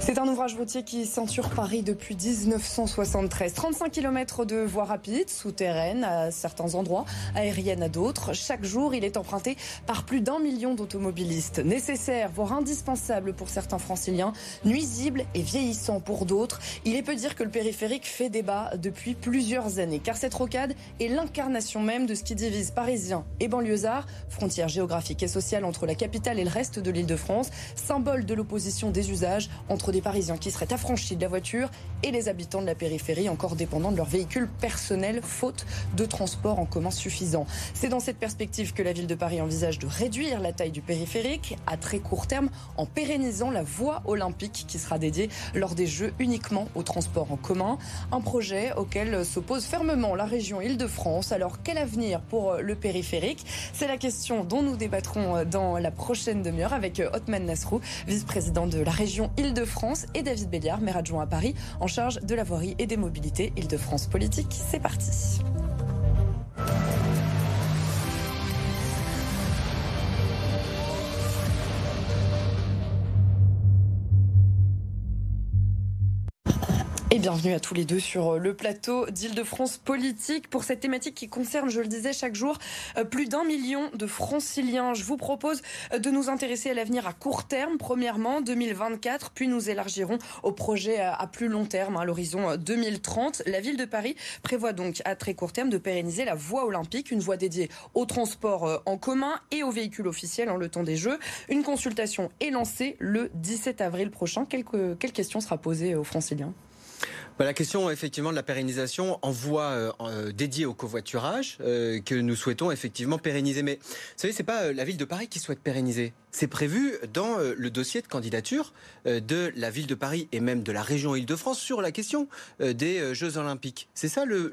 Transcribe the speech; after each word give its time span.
C'est 0.00 0.18
un 0.18 0.28
ouvrage 0.28 0.54
routier 0.54 0.84
qui 0.84 1.04
ceinture 1.04 1.50
Paris 1.50 1.82
depuis 1.82 2.16
1973. 2.16 3.52
35 3.52 3.90
km 3.90 4.44
de 4.46 4.56
voies 4.56 4.84
rapides, 4.84 5.28
souterraines 5.28 6.02
à 6.04 6.30
certains 6.30 6.74
endroits, 6.76 7.04
aériennes 7.34 7.82
à 7.82 7.88
d'autres. 7.88 8.32
Chaque 8.32 8.64
jour, 8.64 8.94
il 8.94 9.04
est 9.04 9.16
emprunté 9.16 9.56
par 9.86 10.04
plus 10.04 10.20
d'un 10.20 10.38
million 10.38 10.74
d'automobilistes. 10.74 11.58
Nécessaire, 11.58 12.30
voire 12.32 12.54
indispensable 12.54 13.34
pour 13.34 13.50
certains 13.50 13.78
franciliens, 13.78 14.32
nuisible 14.64 15.24
et 15.34 15.42
vieillissant 15.42 16.00
pour 16.00 16.24
d'autres. 16.24 16.60
Il 16.86 16.96
est 16.96 17.02
peu 17.02 17.14
dire 17.14 17.34
que 17.34 17.42
le 17.42 17.50
périphérique 17.50 18.06
fait 18.06 18.30
débat 18.30 18.70
depuis 18.76 19.14
plusieurs 19.14 19.78
années, 19.78 19.98
car 19.98 20.16
cette 20.16 20.34
rocade 20.34 20.74
est 21.00 21.08
l'incarnation 21.08 21.82
même 21.82 22.06
de 22.06 22.14
ce 22.14 22.22
qui 22.22 22.34
divise 22.34 22.70
Parisiens 22.70 23.24
et 23.40 23.48
banlieusards, 23.48 24.06
frontière 24.30 24.68
géographique 24.68 25.22
et 25.22 25.28
sociale 25.28 25.64
entre 25.64 25.86
la 25.86 25.94
capitale 25.94 26.38
et 26.38 26.44
le 26.44 26.50
reste 26.50 26.78
de 26.78 26.90
l'île 26.90 27.06
de 27.06 27.16
France, 27.16 27.50
symbole 27.74 28.24
de 28.24 28.34
l'opposition 28.34 28.90
des 28.90 29.10
usages 29.10 29.50
entre 29.68 29.87
des 29.92 30.00
Parisiens 30.00 30.36
qui 30.36 30.50
seraient 30.50 30.72
affranchis 30.72 31.16
de 31.16 31.22
la 31.22 31.28
voiture 31.28 31.70
et 32.02 32.10
les 32.10 32.28
habitants 32.28 32.60
de 32.60 32.66
la 32.66 32.74
périphérie 32.74 33.28
encore 33.28 33.56
dépendants 33.56 33.90
de 33.90 33.96
leur 33.96 34.06
véhicule 34.06 34.48
personnel 34.60 35.20
faute 35.22 35.66
de 35.96 36.04
transport 36.04 36.58
en 36.58 36.66
commun 36.66 36.90
suffisant. 36.90 37.46
C'est 37.74 37.88
dans 37.88 38.00
cette 38.00 38.18
perspective 38.18 38.72
que 38.72 38.82
la 38.82 38.92
ville 38.92 39.06
de 39.06 39.14
Paris 39.14 39.40
envisage 39.40 39.78
de 39.78 39.86
réduire 39.86 40.40
la 40.40 40.52
taille 40.52 40.70
du 40.70 40.80
périphérique 40.80 41.56
à 41.66 41.76
très 41.76 41.98
court 41.98 42.26
terme 42.26 42.50
en 42.76 42.86
pérennisant 42.86 43.50
la 43.50 43.62
voie 43.62 44.02
olympique 44.04 44.64
qui 44.68 44.78
sera 44.78 44.98
dédiée 44.98 45.28
lors 45.54 45.74
des 45.74 45.86
Jeux 45.86 46.12
uniquement 46.18 46.68
au 46.74 46.82
transport 46.82 47.32
en 47.32 47.36
commun. 47.36 47.78
Un 48.12 48.20
projet 48.20 48.72
auquel 48.76 49.24
s'oppose 49.24 49.64
fermement 49.64 50.14
la 50.14 50.24
région 50.24 50.60
Île-de-France. 50.60 51.32
Alors 51.32 51.62
quel 51.62 51.78
avenir 51.78 52.20
pour 52.20 52.54
le 52.54 52.74
périphérique? 52.74 53.44
C'est 53.72 53.88
la 53.88 53.96
question 53.96 54.44
dont 54.44 54.62
nous 54.62 54.76
débattrons 54.76 55.44
dans 55.44 55.78
la 55.78 55.90
prochaine 55.90 56.42
demi-heure 56.42 56.72
avec 56.72 57.02
Otman 57.12 57.44
Nasrou, 57.44 57.80
vice-président 58.06 58.66
de 58.66 58.78
la 58.78 58.90
région 58.90 59.30
Île-de-France, 59.36 59.77
et 60.14 60.22
David 60.22 60.50
Béliard, 60.50 60.80
maire 60.80 60.96
adjoint 60.96 61.22
à 61.22 61.26
Paris, 61.26 61.54
en 61.80 61.86
charge 61.86 62.20
de 62.22 62.34
la 62.34 62.44
voirie 62.44 62.74
et 62.78 62.86
des 62.86 62.96
mobilités 62.96 63.52
Île-de-France 63.56 64.06
Politique. 64.06 64.48
C'est 64.50 64.80
parti. 64.80 65.40
Et 77.10 77.18
bienvenue 77.18 77.54
à 77.54 77.60
tous 77.60 77.72
les 77.72 77.86
deux 77.86 78.00
sur 78.00 78.38
le 78.38 78.52
plateau 78.52 79.06
d'Île-de-France 79.08 79.78
Politique 79.78 80.50
pour 80.50 80.62
cette 80.62 80.80
thématique 80.80 81.14
qui 81.14 81.26
concerne, 81.26 81.70
je 81.70 81.80
le 81.80 81.86
disais 81.86 82.12
chaque 82.12 82.34
jour, 82.34 82.58
plus 83.10 83.26
d'un 83.26 83.44
million 83.44 83.90
de 83.94 84.06
franciliens. 84.06 84.92
Je 84.92 85.04
vous 85.04 85.16
propose 85.16 85.62
de 85.98 86.10
nous 86.10 86.28
intéresser 86.28 86.68
à 86.68 86.74
l'avenir 86.74 87.06
à 87.06 87.14
court 87.14 87.44
terme, 87.44 87.78
premièrement 87.78 88.42
2024, 88.42 89.30
puis 89.30 89.48
nous 89.48 89.70
élargirons 89.70 90.18
au 90.42 90.52
projet 90.52 91.00
à 91.00 91.26
plus 91.26 91.48
long 91.48 91.64
terme, 91.64 91.96
à 91.96 92.04
l'horizon 92.04 92.58
2030. 92.58 93.40
La 93.46 93.62
ville 93.62 93.78
de 93.78 93.86
Paris 93.86 94.14
prévoit 94.42 94.74
donc 94.74 95.00
à 95.06 95.16
très 95.16 95.32
court 95.32 95.54
terme 95.54 95.70
de 95.70 95.78
pérenniser 95.78 96.26
la 96.26 96.34
voie 96.34 96.66
olympique, 96.66 97.10
une 97.10 97.20
voie 97.20 97.38
dédiée 97.38 97.70
au 97.94 98.04
transport 98.04 98.82
en 98.84 98.98
commun 98.98 99.40
et 99.50 99.62
aux 99.62 99.70
véhicules 99.70 100.08
officiels 100.08 100.50
en 100.50 100.58
le 100.58 100.68
temps 100.68 100.82
des 100.82 100.98
Jeux. 100.98 101.18
Une 101.48 101.62
consultation 101.62 102.30
est 102.40 102.50
lancée 102.50 102.96
le 102.98 103.30
17 103.32 103.80
avril 103.80 104.10
prochain. 104.10 104.44
Quelle 104.44 105.12
question 105.12 105.40
sera 105.40 105.56
posée 105.56 105.94
aux 105.94 106.04
franciliens? 106.04 106.52
Bah, 107.38 107.44
la 107.44 107.54
question 107.54 107.88
effectivement 107.88 108.30
de 108.30 108.34
la 108.34 108.42
pérennisation 108.42 109.18
en 109.22 109.30
voie 109.30 109.94
euh, 110.00 110.32
dédiée 110.32 110.66
au 110.66 110.74
covoiturage 110.74 111.58
euh, 111.60 112.00
que 112.00 112.16
nous 112.16 112.34
souhaitons 112.34 112.72
effectivement 112.72 113.16
pérenniser. 113.16 113.62
Mais 113.62 113.78
vous 113.80 113.94
savez, 114.16 114.32
c'est 114.32 114.42
pas 114.42 114.64
euh, 114.64 114.72
la 114.72 114.84
ville 114.84 114.96
de 114.96 115.04
Paris 115.04 115.28
qui 115.28 115.38
souhaite 115.38 115.60
pérenniser. 115.60 116.12
C'est 116.30 116.46
prévu 116.46 116.94
dans 117.12 117.38
euh, 117.38 117.54
le 117.56 117.70
dossier 117.70 118.02
de 118.02 118.06
candidature 118.06 118.72
euh, 119.06 119.20
de 119.20 119.50
la 119.56 119.70
ville 119.70 119.86
de 119.86 119.94
Paris 119.94 120.28
et 120.32 120.40
même 120.40 120.62
de 120.62 120.72
la 120.72 120.82
région 120.82 121.16
Île-de-France 121.16 121.58
sur 121.58 121.80
la 121.80 121.90
question 121.90 122.28
euh, 122.60 122.74
des 122.74 123.14
Jeux 123.14 123.38
Olympiques. 123.38 123.88
C'est 123.94 124.08
ça 124.08 124.24
le, 124.24 124.46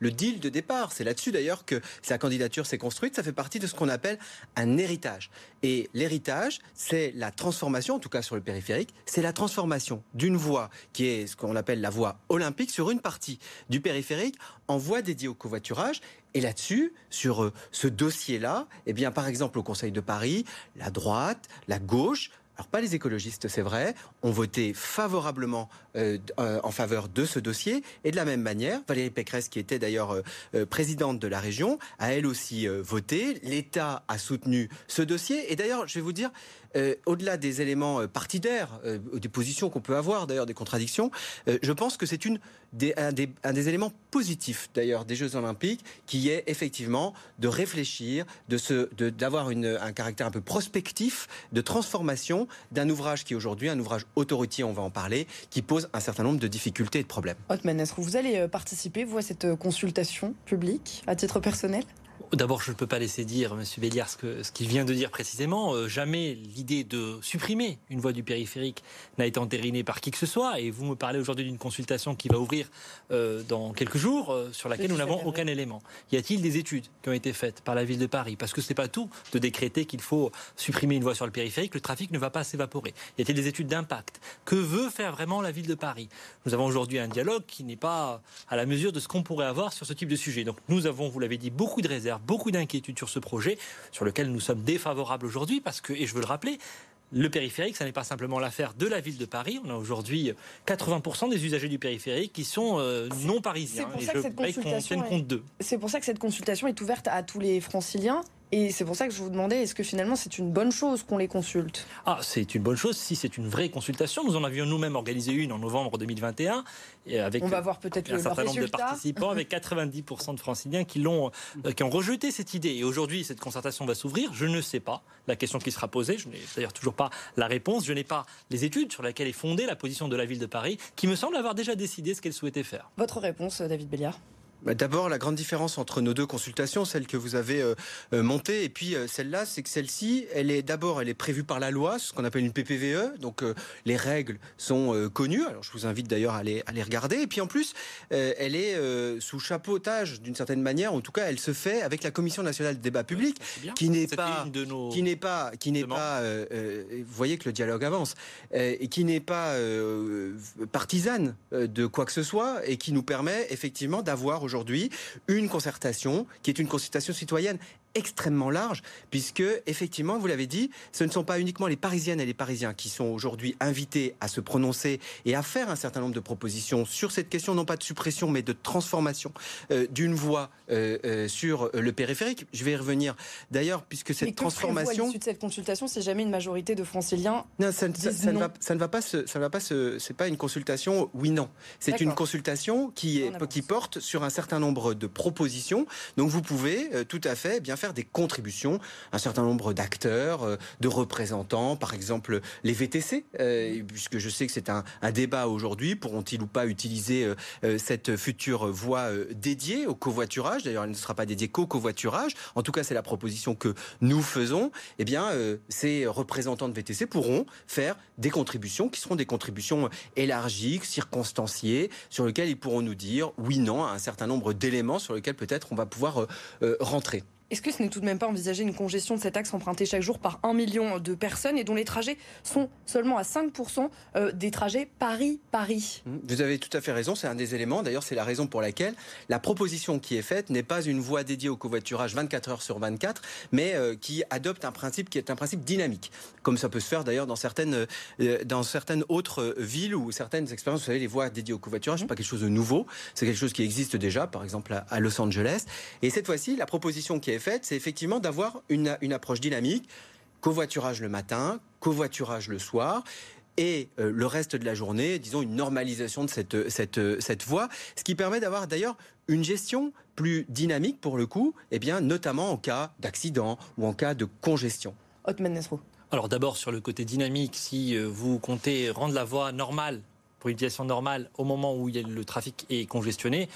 deal 0.00 0.40
de 0.40 0.48
départ. 0.48 0.92
C'est 0.92 1.04
là-dessus 1.04 1.30
d'ailleurs 1.30 1.64
que 1.64 1.80
sa 2.02 2.18
candidature 2.18 2.66
s'est 2.66 2.78
construite. 2.78 3.14
Ça 3.14 3.22
fait 3.22 3.32
partie 3.32 3.60
de 3.60 3.66
ce 3.66 3.74
qu'on 3.74 3.88
appelle 3.88 4.18
un 4.56 4.76
héritage. 4.78 5.30
Et 5.62 5.88
l'héritage, 5.94 6.58
c'est 6.74 7.12
la 7.14 7.30
transformation, 7.30 7.94
en 7.94 7.98
tout 7.98 8.08
cas 8.08 8.22
sur 8.22 8.34
le 8.34 8.42
périphérique, 8.42 8.92
c'est 9.06 9.22
la 9.22 9.32
transformation 9.32 10.02
d'une 10.14 10.36
voie 10.36 10.70
qui 10.92 11.06
est 11.06 11.26
ce 11.28 11.36
qu'on 11.36 11.54
appelle 11.54 11.80
la 11.80 11.90
voie 11.90 12.18
olympique 12.28 12.70
sur 12.70 12.90
une 12.90 13.00
partie 13.00 13.38
du 13.70 13.80
périphérique 13.80 14.36
en 14.66 14.76
voie 14.76 15.02
dédiée 15.02 15.28
au 15.28 15.34
covoiturage 15.34 16.00
et 16.34 16.40
là-dessus, 16.40 16.92
sur 17.10 17.44
euh, 17.44 17.52
ce 17.70 17.88
dossier-là, 17.88 18.66
eh 18.86 18.94
par 19.10 19.28
exemple, 19.28 19.58
au 19.58 19.62
Conseil 19.62 19.92
de 19.92 20.00
Paris, 20.00 20.44
la 20.76 20.90
droite, 20.90 21.48
la 21.68 21.78
gauche, 21.78 22.30
alors 22.56 22.66
pas 22.68 22.82
les 22.82 22.94
écologistes, 22.94 23.48
c'est 23.48 23.62
vrai, 23.62 23.94
ont 24.22 24.30
voté 24.30 24.74
favorablement 24.74 25.70
euh, 25.96 26.18
euh, 26.38 26.60
en 26.62 26.70
faveur 26.70 27.08
de 27.08 27.24
ce 27.24 27.38
dossier. 27.38 27.82
Et 28.04 28.10
de 28.10 28.16
la 28.16 28.26
même 28.26 28.42
manière, 28.42 28.82
Valérie 28.86 29.10
Pécresse, 29.10 29.48
qui 29.48 29.58
était 29.58 29.78
d'ailleurs 29.78 30.22
présidente 30.68 31.18
de 31.18 31.28
la 31.28 31.40
région, 31.40 31.78
a 31.98 32.12
elle 32.12 32.26
aussi 32.26 32.66
voté. 32.66 33.40
L'État 33.42 34.04
a 34.06 34.18
soutenu 34.18 34.68
ce 34.86 35.00
dossier. 35.00 35.50
Et 35.50 35.56
d'ailleurs, 35.56 35.88
je 35.88 35.94
vais 35.94 36.02
vous 36.02 36.12
dire, 36.12 36.30
euh, 36.76 36.94
au-delà 37.06 37.36
des 37.36 37.60
éléments 37.60 38.06
partidaires, 38.08 38.80
euh, 38.84 38.98
des 39.14 39.28
positions 39.28 39.70
qu'on 39.70 39.80
peut 39.80 39.96
avoir, 39.96 40.26
d'ailleurs 40.26 40.46
des 40.46 40.54
contradictions, 40.54 41.10
euh, 41.48 41.58
je 41.62 41.72
pense 41.72 41.96
que 41.96 42.06
c'est 42.06 42.24
une 42.24 42.38
des, 42.72 42.94
un, 42.96 43.12
des, 43.12 43.68
éléments 43.68 43.92
positifs 44.10 44.70
d'ailleurs 44.74 45.04
des 45.04 45.14
Jeux 45.14 45.36
Olympiques, 45.36 45.84
qui 46.06 46.30
est 46.30 46.44
effectivement 46.46 47.12
de 47.38 47.48
réfléchir, 47.48 48.24
de 48.48 49.10
d'avoir 49.10 49.48
un 49.48 49.92
caractère 49.92 50.26
un 50.26 50.30
peu 50.30 50.40
prospectif, 50.40 51.28
de 51.52 51.60
transformation 51.60 52.48
d'un 52.70 52.88
ouvrage 52.88 53.24
qui 53.24 53.34
aujourd'hui 53.34 53.68
un 53.68 53.78
ouvrage 53.78 54.06
autoroutier, 54.16 54.64
on 54.64 54.72
va 54.72 54.82
en 54.82 54.90
parler, 54.90 55.26
qui 55.50 55.60
pose 55.60 55.90
un 55.92 56.00
certain 56.00 56.22
nombre 56.22 56.40
de 56.40 56.48
difficultés 56.48 57.00
et 57.00 57.02
de 57.02 57.08
problèmes. 57.08 57.36
Otman 57.50 57.84
vous 57.98 58.16
allez 58.16 58.48
participer, 58.48 59.04
vous, 59.04 59.18
à 59.18 59.22
cette 59.22 59.54
consultation 59.56 60.34
publique 60.46 61.02
à 61.06 61.14
titre 61.14 61.40
personnel? 61.40 61.84
D'abord, 62.32 62.62
je 62.62 62.70
ne 62.70 62.76
peux 62.76 62.86
pas 62.86 62.98
laisser 62.98 63.24
dire, 63.24 63.52
M. 63.52 63.64
Béliard, 63.78 64.08
ce 64.08 64.16
qu'il 64.16 64.66
ce 64.66 64.70
vient 64.70 64.84
de 64.84 64.94
dire 64.94 65.10
précisément. 65.10 65.74
Euh, 65.74 65.88
jamais 65.88 66.34
l'idée 66.34 66.84
de 66.84 67.18
supprimer 67.22 67.78
une 67.90 68.00
voie 68.00 68.12
du 68.12 68.22
périphérique 68.22 68.82
n'a 69.18 69.26
été 69.26 69.38
entérinée 69.38 69.84
par 69.84 70.00
qui 70.00 70.10
que 70.10 70.18
ce 70.18 70.26
soit. 70.26 70.60
Et 70.60 70.70
vous 70.70 70.84
me 70.84 70.94
parlez 70.94 71.18
aujourd'hui 71.18 71.44
d'une 71.44 71.58
consultation 71.58 72.14
qui 72.14 72.28
va 72.28 72.38
ouvrir 72.38 72.68
euh, 73.10 73.42
dans 73.42 73.72
quelques 73.72 73.96
jours, 73.96 74.32
euh, 74.32 74.50
sur 74.52 74.68
laquelle 74.68 74.90
nous 74.90 74.96
n'avons 74.96 75.24
aucun 75.26 75.46
élément. 75.46 75.82
Y 76.10 76.16
a-t-il 76.16 76.42
des 76.42 76.56
études 76.56 76.86
qui 77.02 77.08
ont 77.08 77.12
été 77.12 77.32
faites 77.32 77.60
par 77.60 77.74
la 77.74 77.84
ville 77.84 77.98
de 77.98 78.06
Paris? 78.06 78.36
Parce 78.36 78.52
que 78.52 78.60
ce 78.60 78.68
n'est 78.68 78.74
pas 78.74 78.88
tout 78.88 79.08
de 79.32 79.38
décréter 79.38 79.84
qu'il 79.84 80.00
faut 80.00 80.30
supprimer 80.56 80.96
une 80.96 81.02
voie 81.02 81.14
sur 81.14 81.26
le 81.26 81.32
périphérique. 81.32 81.74
Le 81.74 81.80
trafic 81.80 82.10
ne 82.10 82.18
va 82.18 82.30
pas 82.30 82.44
s'évaporer. 82.44 82.94
Y 83.18 83.22
a-t-il 83.22 83.34
des 83.34 83.46
études 83.46 83.68
d'impact? 83.68 84.20
Que 84.44 84.56
veut 84.56 84.90
faire 84.90 85.12
vraiment 85.12 85.40
la 85.40 85.50
ville 85.50 85.66
de 85.66 85.74
Paris? 85.74 86.08
Nous 86.46 86.54
avons 86.54 86.66
aujourd'hui 86.66 86.98
un 86.98 87.08
dialogue 87.08 87.44
qui 87.46 87.64
n'est 87.64 87.76
pas 87.76 88.22
à 88.48 88.56
la 88.56 88.66
mesure 88.66 88.92
de 88.92 89.00
ce 89.00 89.08
qu'on 89.08 89.22
pourrait 89.22 89.46
avoir 89.46 89.72
sur 89.72 89.86
ce 89.86 89.92
type 89.92 90.08
de 90.08 90.16
sujet. 90.16 90.44
Donc 90.44 90.56
nous 90.68 90.86
avons, 90.86 91.08
vous 91.08 91.20
l'avez 91.20 91.38
dit, 91.38 91.50
beaucoup 91.50 91.80
de 91.80 91.88
réserves 91.88 92.11
beaucoup 92.20 92.50
d'inquiétudes 92.50 92.98
sur 92.98 93.08
ce 93.08 93.18
projet, 93.18 93.58
sur 93.90 94.04
lequel 94.04 94.30
nous 94.30 94.40
sommes 94.40 94.62
défavorables 94.62 95.26
aujourd'hui, 95.26 95.60
parce 95.60 95.80
que, 95.80 95.92
et 95.92 96.06
je 96.06 96.14
veux 96.14 96.20
le 96.20 96.26
rappeler, 96.26 96.58
le 97.12 97.28
périphérique, 97.28 97.76
ça 97.76 97.84
n'est 97.84 97.92
pas 97.92 98.04
simplement 98.04 98.38
l'affaire 98.38 98.72
de 98.74 98.86
la 98.86 99.00
ville 99.00 99.18
de 99.18 99.26
Paris. 99.26 99.60
On 99.64 99.70
a 99.70 99.74
aujourd'hui 99.74 100.32
80% 100.66 101.28
des 101.28 101.44
usagers 101.44 101.68
du 101.68 101.78
périphérique 101.78 102.32
qui 102.32 102.44
sont 102.44 102.78
euh, 102.78 103.08
non 103.24 103.42
parisiens. 103.42 103.86
C'est 103.98 104.30
pour, 104.30 104.44
ça 104.44 104.54
est... 105.74 105.78
pour 105.78 105.90
ça 105.90 106.00
que 106.00 106.06
cette 106.06 106.18
consultation 106.18 106.68
est 106.68 106.80
ouverte 106.80 107.08
à 107.08 107.22
tous 107.22 107.38
les 107.38 107.60
franciliens 107.60 108.22
et 108.52 108.70
c'est 108.70 108.84
pour 108.84 108.94
ça 108.94 109.08
que 109.08 109.14
je 109.14 109.22
vous 109.22 109.30
demandais, 109.30 109.62
est-ce 109.62 109.74
que 109.74 109.82
finalement 109.82 110.14
c'est 110.14 110.36
une 110.36 110.52
bonne 110.52 110.70
chose 110.70 111.02
qu'on 111.02 111.16
les 111.16 111.26
consulte? 111.26 111.86
Ah, 112.04 112.18
c'est 112.20 112.54
une 112.54 112.62
bonne 112.62 112.76
chose 112.76 112.98
si 112.98 113.16
c'est 113.16 113.38
une 113.38 113.48
vraie 113.48 113.70
consultation. 113.70 114.24
Nous 114.24 114.36
en 114.36 114.44
avions 114.44 114.66
nous-mêmes 114.66 114.94
organisé 114.94 115.32
une 115.32 115.52
en 115.52 115.58
novembre 115.58 115.96
2021. 115.96 116.62
Et 117.06 117.18
avec 117.18 117.42
On 117.42 117.48
va 117.48 117.62
voir 117.62 117.78
peut-être 117.78 118.12
un 118.12 118.18
certain 118.18 118.44
nombre 118.44 118.60
de 118.60 118.66
participants, 118.66 119.30
avec 119.30 119.50
90% 119.50 120.34
de 120.34 120.40
franciliens 120.40 120.84
qui, 120.84 121.00
l'ont, 121.00 121.30
euh, 121.64 121.72
qui 121.72 121.82
ont 121.82 121.90
rejeté 121.90 122.30
cette 122.30 122.52
idée. 122.52 122.74
Et 122.74 122.84
aujourd'hui, 122.84 123.24
cette 123.24 123.40
concertation 123.40 123.86
va 123.86 123.94
s'ouvrir. 123.94 124.34
Je 124.34 124.44
ne 124.44 124.60
sais 124.60 124.80
pas 124.80 125.02
la 125.28 125.36
question 125.36 125.58
qui 125.58 125.72
sera 125.72 125.88
posée. 125.88 126.18
Je 126.18 126.28
n'ai 126.28 126.38
d'ailleurs 126.54 126.74
toujours 126.74 126.94
pas 126.94 127.08
la 127.38 127.46
réponse. 127.46 127.86
Je 127.86 127.92
n'ai 127.94 128.04
pas 128.04 128.26
les 128.50 128.64
études 128.66 128.92
sur 128.92 129.02
lesquelles 129.02 129.28
est 129.28 129.32
fondée 129.32 129.64
la 129.64 129.76
position 129.76 130.08
de 130.08 130.16
la 130.16 130.26
ville 130.26 130.38
de 130.38 130.46
Paris, 130.46 130.76
qui 130.94 131.06
me 131.06 131.16
semble 131.16 131.36
avoir 131.36 131.54
déjà 131.54 131.74
décidé 131.74 132.14
ce 132.14 132.20
qu'elle 132.20 132.34
souhaitait 132.34 132.62
faire. 132.62 132.90
Votre 132.98 133.18
réponse, 133.18 133.62
David 133.62 133.88
Béliard 133.88 134.18
D'abord, 134.64 135.08
la 135.08 135.18
grande 135.18 135.34
différence 135.34 135.76
entre 135.76 136.00
nos 136.00 136.14
deux 136.14 136.26
consultations, 136.26 136.84
celle 136.84 137.08
que 137.08 137.16
vous 137.16 137.34
avez 137.34 137.60
euh, 137.60 137.74
euh 138.12 138.22
montée 138.22 138.62
et 138.62 138.68
puis 138.68 138.94
euh, 138.94 139.08
celle-là, 139.08 139.44
c'est 139.44 139.62
que 139.62 139.68
celle-ci, 139.68 140.26
elle 140.32 140.52
est 140.52 140.62
d'abord, 140.62 141.02
elle 141.02 141.08
est 141.08 141.14
prévue 141.14 141.42
par 141.42 141.58
la 141.58 141.72
loi, 141.72 141.98
ce 141.98 142.12
qu'on 142.12 142.24
appelle 142.24 142.44
une 142.44 142.52
PPVE, 142.52 143.18
donc 143.18 143.42
euh, 143.42 143.54
les 143.86 143.96
règles 143.96 144.38
sont 144.56 145.10
connues. 145.12 145.44
Alors, 145.44 145.62
je 145.62 145.72
vous 145.72 145.86
invite 145.86 146.06
d'ailleurs 146.08 146.34
à 146.34 146.42
les, 146.42 146.62
à 146.66 146.72
les 146.72 146.82
regarder. 146.82 147.16
Et 147.16 147.26
puis 147.26 147.40
en 147.40 147.46
plus, 147.46 147.74
elle 148.10 148.54
est 148.54 148.76
sous 149.20 149.38
chapeautage 149.38 150.20
d'une 150.20 150.34
certaine 150.34 150.62
manière. 150.62 150.94
En 150.94 151.00
tout 151.00 151.12
cas, 151.12 151.24
elle 151.28 151.38
se 151.38 151.52
fait 151.52 151.82
avec 151.82 152.02
la 152.02 152.10
Commission 152.10 152.42
nationale 152.42 152.76
de 152.76 152.82
débat 152.82 153.04
public, 153.04 153.38
qui 153.74 153.90
n'est 153.90 154.06
pas, 154.06 154.46
nos 154.66 154.90
qui 154.90 155.02
n'est 155.02 155.16
pas, 155.16 155.52
qui 155.58 155.72
n'est 155.72 155.84
pas. 155.84 156.22
vous 156.22 157.04
voyez 157.14 157.38
que 157.38 157.48
le 157.48 157.52
dialogue 157.52 157.84
avance 157.84 158.14
et 158.52 158.88
qui 158.88 159.04
n'est 159.04 159.20
pas 159.20 159.54
partisane 160.70 161.34
de 161.50 161.86
quoi 161.86 162.04
que 162.04 162.12
ce 162.12 162.22
soit 162.22 162.66
et 162.66 162.76
qui 162.76 162.92
nous 162.92 163.02
permet 163.02 163.46
effectivement 163.50 164.02
d'avoir 164.02 164.42
aujourd'hui 164.42 164.51
une 165.28 165.48
concertation 165.48 166.26
qui 166.42 166.50
est 166.50 166.58
une 166.58 166.68
consultation 166.68 167.12
citoyenne 167.12 167.58
extrêmement 167.94 168.50
large, 168.50 168.82
puisque 169.10 169.42
effectivement, 169.66 170.18
vous 170.18 170.26
l'avez 170.26 170.46
dit, 170.46 170.70
ce 170.92 171.04
ne 171.04 171.10
sont 171.10 171.24
pas 171.24 171.40
uniquement 171.40 171.66
les 171.66 171.76
Parisiennes 171.76 172.20
et 172.20 172.26
les 172.26 172.34
Parisiens 172.34 172.74
qui 172.74 172.88
sont 172.88 173.06
aujourd'hui 173.06 173.56
invités 173.60 174.14
à 174.20 174.28
se 174.28 174.40
prononcer 174.40 175.00
et 175.24 175.34
à 175.34 175.42
faire 175.42 175.70
un 175.70 175.76
certain 175.76 176.00
nombre 176.00 176.14
de 176.14 176.20
propositions 176.20 176.84
sur 176.84 177.12
cette 177.12 177.28
question, 177.28 177.54
non 177.54 177.64
pas 177.64 177.76
de 177.76 177.82
suppression, 177.82 178.28
mais 178.28 178.42
de 178.42 178.52
transformation 178.52 179.32
euh, 179.70 179.86
d'une 179.90 180.14
voie 180.14 180.50
euh, 180.70 180.98
euh, 181.04 181.28
sur 181.28 181.70
le 181.74 181.92
périphérique. 181.92 182.46
Je 182.52 182.64
vais 182.64 182.72
y 182.72 182.76
revenir. 182.76 183.14
D'ailleurs, 183.50 183.82
puisque 183.82 184.14
cette 184.14 184.28
mais 184.28 184.32
que 184.32 184.36
transformation, 184.36 185.10
de 185.12 185.22
cette 185.22 185.38
consultation, 185.38 185.86
c'est 185.86 186.02
jamais 186.02 186.22
une 186.22 186.30
majorité 186.30 186.74
de 186.74 186.84
Franciliens. 186.84 187.44
Non, 187.58 187.72
ça, 187.72 187.88
ne, 187.88 187.94
ça, 187.94 188.32
ne 188.32 188.38
va, 188.38 188.52
ça 188.60 188.74
ne 188.74 188.80
va 188.80 188.88
pas. 188.88 189.00
Se, 189.00 189.26
ça 189.26 189.38
ne 189.38 189.44
va 189.44 189.50
pas. 189.50 189.60
C'est 189.60 190.16
pas 190.16 190.28
une 190.28 190.36
consultation 190.36 191.10
oui/non. 191.14 191.48
C'est 191.80 192.00
une 192.00 192.14
consultation 192.14 192.90
qui 192.90 193.22
est 193.22 193.32
qui 193.48 193.62
porte 193.62 193.98
sur 194.00 194.22
un 194.22 194.30
certain 194.30 194.58
nombre 194.58 194.94
de 194.94 195.06
propositions. 195.06 195.86
Donc 196.16 196.30
vous 196.30 196.42
pouvez 196.42 196.90
tout 197.06 197.20
à 197.24 197.34
fait 197.34 197.60
bien 197.60 197.76
faire 197.82 197.92
des 197.92 198.04
contributions, 198.04 198.78
un 199.10 199.18
certain 199.18 199.42
nombre 199.42 199.72
d'acteurs, 199.72 200.44
euh, 200.44 200.56
de 200.78 200.86
représentants, 200.86 201.74
par 201.74 201.94
exemple 201.94 202.40
les 202.62 202.72
VTC, 202.72 203.24
euh, 203.40 203.82
puisque 203.88 204.18
je 204.18 204.28
sais 204.28 204.46
que 204.46 204.52
c'est 204.52 204.70
un, 204.70 204.84
débat 205.12 205.48
aujourd'hui, 205.48 205.96
pourront-ils 205.96 206.40
ou 206.40 206.46
pas 206.46 206.66
utiliser 206.66 207.34
euh, 207.64 207.78
cette 207.78 208.16
future 208.16 208.68
voie 208.68 209.08
dédiée 209.34 209.88
au 209.88 209.96
covoiturage? 209.96 210.62
D'ailleurs, 210.62 210.84
elle 210.84 210.90
ne 210.90 210.94
sera 210.94 211.14
pas 211.14 211.26
dédiée 211.26 211.48
qu'au 211.48 211.66
covoiturage. 211.66 212.34
En 212.54 212.62
tout 212.62 212.70
cas, 212.70 212.84
c'est 212.84 212.94
la 212.94 213.02
proposition 213.02 213.56
que 213.56 213.74
nous 214.00 214.22
faisons. 214.22 214.70
Eh 215.00 215.04
bien, 215.04 215.30
ces 215.68 216.06
représentants 216.06 216.68
de 216.68 216.74
VTC 216.74 217.06
pourront 217.06 217.46
faire 217.66 217.96
des 218.18 218.30
contributions 218.30 218.88
qui 218.88 219.00
seront 219.00 219.16
des 219.16 219.26
contributions 219.26 219.90
élargies, 220.14 220.80
circonstanciées, 220.82 221.90
sur 222.10 222.26
lesquelles 222.26 222.48
ils 222.48 222.58
pourront 222.58 222.82
nous 222.82 222.94
dire 222.94 223.32
oui, 223.38 223.58
non, 223.58 223.84
à 223.84 223.90
un 223.90 223.98
certain 223.98 224.28
nombre 224.28 224.52
d'éléments 224.52 225.00
sur 225.00 225.14
lesquels 225.14 225.34
peut-être 225.34 225.72
on 225.72 225.74
va 225.76 225.86
pouvoir 225.86 226.26
rentrer. 226.80 227.24
Est-ce 227.52 227.60
que 227.60 227.70
ce 227.70 227.82
n'est 227.82 227.90
tout 227.90 228.00
de 228.00 228.06
même 228.06 228.18
pas 228.18 228.28
envisager 228.28 228.62
une 228.62 228.72
congestion 228.72 229.14
de 229.14 229.20
cet 229.20 229.36
axe 229.36 229.52
emprunté 229.52 229.84
chaque 229.84 230.00
jour 230.00 230.18
par 230.18 230.40
un 230.42 230.54
million 230.54 230.98
de 230.98 231.14
personnes 231.14 231.58
et 231.58 231.64
dont 231.64 231.74
les 231.74 231.84
trajets 231.84 232.16
sont 232.42 232.70
seulement 232.86 233.18
à 233.18 233.24
5% 233.24 233.90
euh, 234.16 234.32
des 234.32 234.50
trajets 234.50 234.88
Paris-Paris? 234.98 236.02
Mmh, 236.06 236.16
Vous 236.24 236.40
avez 236.40 236.58
tout 236.58 236.74
à 236.74 236.80
fait 236.80 236.92
raison, 236.92 237.14
c'est 237.14 237.26
un 237.26 237.34
des 237.34 237.54
éléments. 237.54 237.82
D'ailleurs, 237.82 238.04
c'est 238.04 238.14
la 238.14 238.24
raison 238.24 238.46
pour 238.46 238.62
laquelle 238.62 238.94
la 239.28 239.38
proposition 239.38 239.98
qui 239.98 240.16
est 240.16 240.22
faite 240.22 240.48
n'est 240.48 240.62
pas 240.62 240.80
une 240.80 241.00
voie 241.00 241.24
dédiée 241.24 241.50
au 241.50 241.58
covoiturage 241.58 242.14
24 242.14 242.48
heures 242.48 242.62
sur 242.62 242.78
24, 242.78 243.20
mais 243.52 243.74
euh, 243.74 243.96
qui 243.96 244.24
adopte 244.30 244.64
un 244.64 244.72
principe 244.72 245.10
qui 245.10 245.18
est 245.18 245.28
un 245.28 245.36
principe 245.36 245.62
dynamique, 245.62 246.10
comme 246.42 246.56
ça 246.56 246.70
peut 246.70 246.80
se 246.80 246.88
faire 246.88 247.04
d'ailleurs 247.04 247.26
dans 247.26 247.36
certaines, 247.36 247.86
euh, 248.20 248.44
dans 248.46 248.62
certaines 248.62 249.04
autres 249.10 249.54
villes 249.58 249.94
ou 249.94 250.10
certaines 250.10 250.50
expériences. 250.50 250.80
Vous 250.80 250.86
savez, 250.86 251.00
les 251.00 251.06
voies 251.06 251.28
dédiées 251.28 251.52
au 251.52 251.58
covoiturage, 251.58 251.98
ce 251.98 252.04
n'est 252.04 252.08
pas 252.08 252.14
quelque 252.14 252.24
chose 252.24 252.40
de 252.40 252.48
nouveau, 252.48 252.86
c'est 253.14 253.26
quelque 253.26 253.36
chose 253.38 253.52
qui 253.52 253.62
existe 253.62 253.94
déjà, 253.96 254.26
par 254.26 254.42
exemple 254.42 254.82
à 254.88 255.00
Los 255.00 255.20
Angeles. 255.20 255.66
Et 256.00 256.08
cette 256.08 256.24
fois-ci, 256.24 256.56
la 256.56 256.64
proposition 256.64 257.20
qui 257.20 257.30
est 257.30 257.41
fait, 257.42 257.66
c'est 257.66 257.76
effectivement 257.76 258.20
d'avoir 258.20 258.62
une, 258.70 258.96
une 259.02 259.12
approche 259.12 259.40
dynamique, 259.40 259.88
covoiturage 260.40 261.00
le 261.02 261.08
matin, 261.08 261.60
covoiturage 261.80 262.48
le 262.48 262.58
soir 262.58 263.04
et 263.58 263.88
euh, 263.98 264.10
le 264.10 264.26
reste 264.26 264.56
de 264.56 264.64
la 264.64 264.74
journée, 264.74 265.18
disons 265.18 265.42
une 265.42 265.54
normalisation 265.54 266.24
de 266.24 266.30
cette, 266.30 266.70
cette, 266.70 267.20
cette 267.20 267.44
voie, 267.44 267.68
ce 267.96 268.04
qui 268.04 268.14
permet 268.14 268.40
d'avoir 268.40 268.66
d'ailleurs 268.66 268.96
une 269.28 269.44
gestion 269.44 269.92
plus 270.16 270.46
dynamique 270.48 271.00
pour 271.00 271.16
le 271.16 271.26
coup, 271.26 271.54
et 271.70 271.76
eh 271.76 271.78
bien, 271.78 272.00
notamment 272.00 272.50
en 272.50 272.56
cas 272.56 272.92
d'accident 273.00 273.58
ou 273.78 273.86
en 273.86 273.92
cas 273.92 274.14
de 274.14 274.26
congestion. 274.40 274.94
Alors 276.10 276.28
d'abord 276.28 276.56
sur 276.56 276.72
le 276.72 276.80
côté 276.80 277.04
dynamique, 277.04 277.56
si 277.56 277.96
euh, 277.96 278.06
vous 278.06 278.38
comptez 278.38 278.90
rendre 278.90 279.14
la 279.14 279.24
voie 279.24 279.52
normale 279.52 280.02
pour 280.38 280.50
une 280.50 280.54
utilisation 280.54 280.84
normale 280.84 281.30
au 281.38 281.44
moment 281.44 281.74
où 281.74 281.88
le 281.88 282.24
trafic 282.24 282.66
est 282.68 282.86
congestionné, 282.86 283.48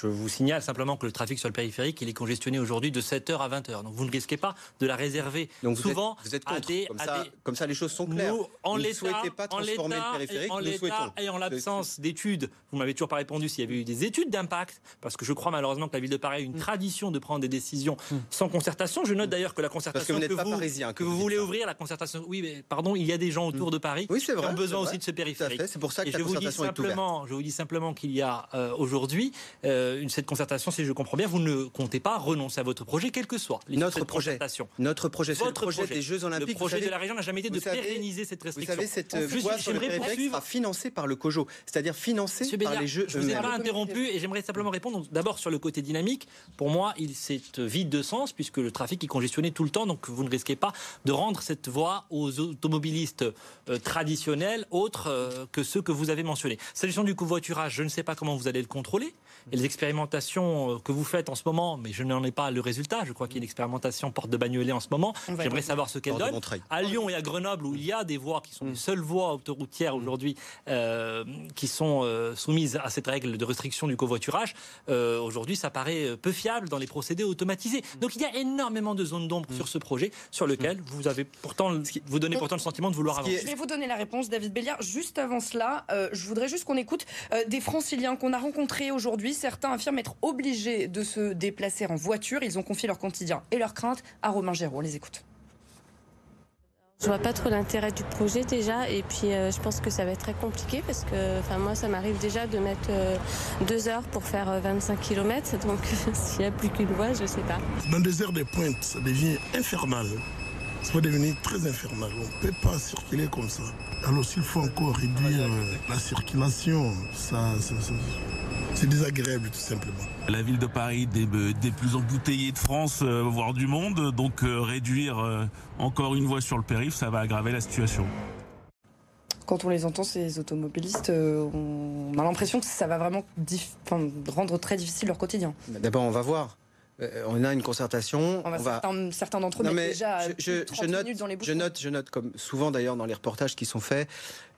je 0.00 0.06
vous 0.06 0.28
signale 0.28 0.62
simplement 0.62 0.96
que 0.96 1.06
le 1.06 1.12
trafic 1.12 1.38
sur 1.38 1.48
le 1.48 1.52
périphérique, 1.52 2.00
il 2.02 2.08
est 2.08 2.14
congestionné 2.14 2.58
aujourd'hui 2.58 2.90
de 2.90 3.00
7h 3.00 3.38
à 3.38 3.48
20h. 3.48 3.82
Donc 3.82 3.94
vous 3.94 4.04
ne 4.04 4.10
risquez 4.10 4.36
pas 4.36 4.54
de 4.80 4.86
la 4.86 4.96
réserver 4.96 5.48
Donc 5.62 5.78
souvent 5.78 6.16
vous 6.24 6.34
êtes, 6.34 6.42
à, 6.46 6.60
des, 6.60 6.86
comme, 6.86 6.98
ça, 6.98 7.24
comme, 7.42 7.56
ça, 7.56 7.66
les 7.66 7.74
choses 7.74 7.92
sont 7.92 8.06
claires. 8.06 8.34
Nous, 8.34 8.46
en 8.62 8.76
l'état, 8.76 9.22
pas 9.36 9.48
transformer 9.48 9.96
le 9.96 10.12
périphérique, 10.12 10.52
en 10.52 10.58
l'état 10.58 11.14
et 11.18 11.28
en 11.28 11.38
l'absence 11.38 12.00
d'études, 12.00 12.50
vous 12.72 12.78
m'avez 12.78 12.94
toujours 12.94 13.08
pas 13.08 13.16
répondu 13.16 13.48
s'il 13.48 13.64
y 13.64 13.66
avait 13.66 13.80
eu 13.80 13.84
des 13.84 14.04
études 14.04 14.30
d'impact, 14.30 14.80
parce 15.00 15.16
que 15.16 15.24
je 15.24 15.32
crois 15.32 15.52
malheureusement 15.52 15.88
que 15.88 15.94
la 15.94 16.00
ville 16.00 16.10
de 16.10 16.16
Paris 16.16 16.36
a 16.36 16.40
une 16.40 16.56
mm. 16.56 16.60
tradition 16.60 17.10
de 17.10 17.18
prendre 17.18 17.40
des 17.40 17.48
décisions 17.48 17.96
mm. 18.10 18.16
sans 18.30 18.48
concertation. 18.48 19.04
Je 19.04 19.14
note 19.14 19.30
d'ailleurs 19.30 19.54
que 19.54 19.62
la 19.62 19.68
concertation 19.68 20.18
que 20.18 20.26
vous, 20.26 20.92
que 20.94 21.04
vous, 21.04 21.18
voulez 21.18 21.38
ouvrir, 21.38 21.66
la 21.66 21.74
concertation, 21.74 22.24
oui, 22.26 22.42
mais 22.42 22.64
pardon, 22.68 22.96
il 22.96 23.04
y 23.04 23.12
a 23.12 23.18
des 23.18 23.30
gens 23.30 23.46
autour 23.46 23.68
mm. 23.68 23.72
de 23.72 23.78
Paris 23.78 24.06
qui 24.08 24.30
ont 24.32 24.52
besoin 24.54 24.80
aussi 24.80 24.98
de 24.98 25.02
ce 25.02 25.10
périphérique. 25.10 25.62
C'est 25.66 25.78
pour 25.78 25.92
ça 25.92 26.04
que 26.04 26.10
la 26.10 26.18
concertation 26.18 26.64
est 26.64 26.78
ouverte. 26.78 27.00
Je 27.28 27.34
vous 27.34 27.42
dis 27.42 27.52
simplement 27.52 27.94
qu'il 27.94 28.12
y 28.12 28.22
a 28.22 28.48
euh, 28.54 28.72
euh, 29.84 30.08
cette 30.08 30.26
concertation 30.26 30.70
si 30.70 30.84
je 30.84 30.92
comprends 30.92 31.16
bien, 31.16 31.26
vous 31.26 31.38
ne 31.38 31.64
comptez 31.64 32.00
pas 32.00 32.18
renoncer 32.18 32.60
à 32.60 32.62
votre 32.62 32.84
projet, 32.84 33.10
quel 33.10 33.26
que 33.26 33.38
soit 33.38 33.60
notre 33.68 34.04
projet. 34.04 34.38
Notre 34.78 35.08
projet, 35.08 35.34
c'est 35.34 35.44
le 35.44 35.52
projet, 35.52 35.86
des 35.86 36.02
Jeux 36.02 36.24
Olympiques. 36.24 36.48
Le 36.48 36.54
projet 36.54 36.80
de 36.80 36.88
la 36.88 36.98
région 36.98 37.14
n'a 37.14 37.22
jamais 37.22 37.40
été 37.40 37.50
de 37.50 37.60
pérenniser 37.60 38.24
cette 38.24 38.42
restriction. 38.42 38.74
Vous 38.74 38.80
savez, 38.80 38.86
cette 38.86 39.14
voie 39.16 39.58
sur 39.58 39.72
le 39.72 39.80
sera 39.80 40.40
financée 40.40 40.90
par 40.90 41.06
le 41.06 41.16
COJO, 41.16 41.46
c'est-à-dire 41.66 41.94
financée 41.94 42.56
par 42.58 42.80
les 42.80 42.86
Jeux. 42.86 43.06
Je 43.08 43.18
vous 43.18 43.30
ai 43.30 43.34
pas 43.34 43.54
interrompu 43.54 44.08
et 44.08 44.18
j'aimerais 44.18 44.42
simplement 44.42 44.70
répondre. 44.70 45.04
D'abord 45.12 45.38
sur 45.38 45.50
le 45.50 45.58
côté 45.58 45.82
dynamique, 45.82 46.28
pour 46.56 46.70
moi, 46.70 46.94
il 46.98 47.14
c'est 47.14 47.58
vide 47.58 47.88
de 47.88 48.02
sens 48.02 48.32
puisque 48.32 48.58
le 48.58 48.70
trafic 48.70 49.02
est 49.02 49.06
congestionné 49.06 49.50
tout 49.50 49.64
le 49.64 49.70
temps, 49.70 49.86
donc 49.86 50.08
vous 50.08 50.24
ne 50.24 50.30
risquez 50.30 50.56
pas 50.56 50.72
de 51.04 51.12
rendre 51.12 51.42
cette 51.42 51.68
voie 51.68 52.04
aux 52.10 52.40
automobilistes 52.40 53.24
euh, 53.68 53.78
traditionnels 53.78 54.66
autres 54.70 55.08
euh, 55.08 55.46
que 55.52 55.62
ceux 55.62 55.82
que 55.82 55.92
vous 55.92 56.10
avez 56.10 56.22
mentionnés. 56.22 56.58
S'agissant 56.74 57.04
du 57.04 57.14
covoiturage, 57.14 57.74
je 57.74 57.82
ne 57.82 57.88
sais 57.88 58.02
pas 58.02 58.14
comment 58.14 58.36
vous 58.36 58.48
allez 58.48 58.60
le 58.60 58.68
contrôler. 58.68 59.14
Et 59.52 59.56
les 59.56 59.63
expérimentations 59.64 60.74
euh, 60.74 60.78
que 60.78 60.92
vous 60.92 61.04
faites 61.04 61.28
en 61.28 61.34
ce 61.34 61.42
moment, 61.46 61.76
mais 61.76 61.92
je 61.92 62.02
n'en 62.02 62.22
ai 62.24 62.30
pas 62.30 62.50
le 62.50 62.60
résultat. 62.60 63.00
Je 63.04 63.12
crois 63.12 63.26
qu'il 63.26 63.36
y 63.36 63.38
a 63.38 63.42
une 63.42 63.44
expérimentation 63.44 64.10
porte 64.10 64.30
de 64.30 64.36
Bagnolet 64.36 64.72
en 64.72 64.80
ce 64.80 64.88
moment. 64.90 65.14
J'aimerais 65.38 65.62
savoir 65.62 65.88
ce 65.88 65.98
qu'elle 65.98 66.16
donne. 66.16 66.38
À 66.70 66.82
Lyon 66.82 67.08
et 67.08 67.14
à 67.14 67.22
Grenoble, 67.22 67.66
où 67.66 67.74
il 67.74 67.84
y 67.84 67.92
a 67.92 68.04
des 68.04 68.16
voies 68.16 68.40
qui 68.42 68.54
sont 68.54 68.66
les 68.66 68.72
mm. 68.72 68.76
seules 68.76 69.00
voies 69.00 69.34
autoroutières 69.34 69.96
aujourd'hui 69.96 70.36
euh, 70.68 71.24
qui 71.54 71.66
sont 71.66 72.02
euh, 72.04 72.34
soumises 72.34 72.78
à 72.82 72.90
cette 72.90 73.06
règle 73.06 73.36
de 73.36 73.44
restriction 73.44 73.86
du 73.86 73.96
covoiturage, 73.96 74.54
aujourd'hui, 74.88 75.56
ça 75.56 75.70
paraît 75.70 76.16
peu 76.20 76.32
fiable 76.32 76.68
dans 76.68 76.78
les 76.78 76.86
procédés 76.86 77.24
automatisés. 77.24 77.80
Mm. 77.80 77.98
Donc 78.00 78.16
il 78.16 78.22
y 78.22 78.24
a 78.24 78.36
énormément 78.36 78.94
de 78.94 79.04
zones 79.04 79.28
d'ombre 79.28 79.50
mm. 79.50 79.56
sur 79.56 79.68
ce 79.68 79.78
projet, 79.78 80.10
sur 80.30 80.46
lequel 80.46 80.80
vous 80.86 81.08
avez 81.08 81.24
pourtant, 81.24 81.72
vous 82.06 82.18
donnez 82.18 82.36
pourtant 82.36 82.56
le 82.56 82.60
sentiment 82.60 82.90
de 82.90 82.96
vouloir 82.96 83.18
avancer. 83.18 83.38
Je 83.40 83.46
vais 83.46 83.54
vous 83.54 83.66
donner 83.66 83.86
la 83.86 83.96
réponse, 83.96 84.28
David 84.28 84.52
Béliard. 84.52 84.80
Juste 84.82 85.18
avant 85.18 85.40
cela, 85.40 85.84
je 86.12 86.26
voudrais 86.26 86.48
juste 86.48 86.64
qu'on 86.64 86.76
écoute 86.76 87.06
des 87.48 87.60
franciliens 87.60 88.16
qu'on 88.16 88.32
a 88.32 88.38
rencontrés 88.38 88.90
aujourd'hui. 88.90 89.34
Certains 89.34 89.53
affirment 89.62 89.98
être 89.98 90.16
obligés 90.22 90.88
de 90.88 91.02
se 91.02 91.32
déplacer 91.32 91.86
en 91.86 91.94
voiture. 91.94 92.42
Ils 92.42 92.58
ont 92.58 92.62
confié 92.62 92.86
leur 92.86 92.98
quotidien 92.98 93.42
et 93.50 93.58
leurs 93.58 93.74
craintes 93.74 94.02
à 94.22 94.30
Romain 94.30 94.52
Géraud. 94.52 94.78
On 94.78 94.80
les 94.80 94.96
écoute. 94.96 95.24
Je 97.04 97.06
vois 97.10 97.18
pas 97.18 97.34
trop 97.34 97.50
l'intérêt 97.50 97.92
du 97.92 98.02
projet 98.02 98.44
déjà 98.44 98.88
et 98.88 99.02
puis 99.02 99.32
euh, 99.32 99.50
je 99.50 99.60
pense 99.60 99.80
que 99.80 99.90
ça 99.90 100.06
va 100.06 100.12
être 100.12 100.20
très 100.20 100.32
compliqué 100.32 100.82
parce 100.86 101.04
que 101.04 101.38
enfin 101.40 101.58
moi 101.58 101.74
ça 101.74 101.86
m'arrive 101.86 102.18
déjà 102.18 102.46
de 102.46 102.58
mettre 102.58 102.88
euh, 102.88 103.16
deux 103.66 103.88
heures 103.88 104.04
pour 104.04 104.22
faire 104.22 104.58
25 104.62 104.94
euh, 104.94 105.02
km 105.02 105.58
donc 105.66 105.80
s'il 106.14 106.38
n'y 106.38 106.46
a 106.46 106.50
plus 106.50 106.70
qu'une 106.70 106.86
voie 106.86 107.12
je 107.12 107.26
sais 107.26 107.42
pas. 107.42 107.58
Dans 107.90 108.00
des 108.00 108.22
heures 108.22 108.32
de 108.32 108.44
pointe 108.44 108.82
ça 108.82 109.00
devient 109.00 109.36
infernal. 109.54 110.06
Ça 110.82 110.92
va 110.94 111.00
devenir 111.02 111.34
très 111.42 111.66
infernal. 111.66 112.10
On 112.16 112.20
ne 112.20 112.40
peut 112.40 112.54
pas 112.62 112.78
circuler 112.78 113.26
comme 113.26 113.50
ça. 113.50 113.64
Alors 114.06 114.24
s'il 114.24 114.42
faut 114.42 114.60
encore 114.60 114.96
réduire 114.96 115.48
la 115.90 115.98
circulation, 115.98 116.90
ça, 117.12 117.54
ça 117.60 117.74
c'est 118.74 118.88
désagréable 118.88 119.48
tout 119.50 119.58
simplement. 119.58 119.94
La 120.28 120.42
ville 120.42 120.58
de 120.58 120.66
Paris 120.66 121.06
des, 121.06 121.26
des 121.26 121.70
plus 121.70 121.94
embouteillées 121.94 122.52
de 122.52 122.58
France, 122.58 123.00
euh, 123.02 123.22
voire 123.22 123.54
du 123.54 123.66
monde, 123.66 124.12
donc 124.12 124.42
euh, 124.42 124.60
réduire 124.60 125.18
euh, 125.18 125.44
encore 125.78 126.14
une 126.14 126.24
voie 126.24 126.40
sur 126.40 126.56
le 126.56 126.62
périph', 126.62 126.94
ça 126.94 127.10
va 127.10 127.20
aggraver 127.20 127.52
la 127.52 127.60
situation. 127.60 128.04
Quand 129.46 129.64
on 129.64 129.68
les 129.68 129.84
entend, 129.84 130.04
ces 130.04 130.38
automobilistes, 130.38 131.10
on 131.10 132.12
a 132.18 132.22
l'impression 132.22 132.60
que 132.60 132.66
ça 132.66 132.86
va 132.86 132.96
vraiment 132.96 133.24
rendre 134.34 134.58
très 134.58 134.76
difficile 134.76 135.08
leur 135.08 135.18
quotidien. 135.18 135.52
D'abord, 135.68 136.04
on 136.04 136.10
va 136.10 136.22
voir. 136.22 136.56
On 137.26 137.42
a 137.44 137.52
une 137.52 137.62
concertation. 137.62 138.42
On 138.44 138.50
va, 138.50 138.80
Certains, 139.10 139.40
d'entre 139.40 139.62
eux 139.62 139.72
mais 139.72 139.88
déjà 139.88 140.20
je, 140.38 140.64
je, 140.72 140.86
note, 140.86 141.06
dans 141.16 141.26
les 141.26 141.36
je 141.40 141.52
note, 141.52 141.78
je 141.80 141.88
note, 141.88 142.10
comme 142.10 142.32
souvent 142.36 142.70
d'ailleurs 142.70 142.96
dans 142.96 143.06
les 143.06 143.14
reportages 143.14 143.56
qui 143.56 143.64
sont 143.64 143.80
faits, 143.80 144.08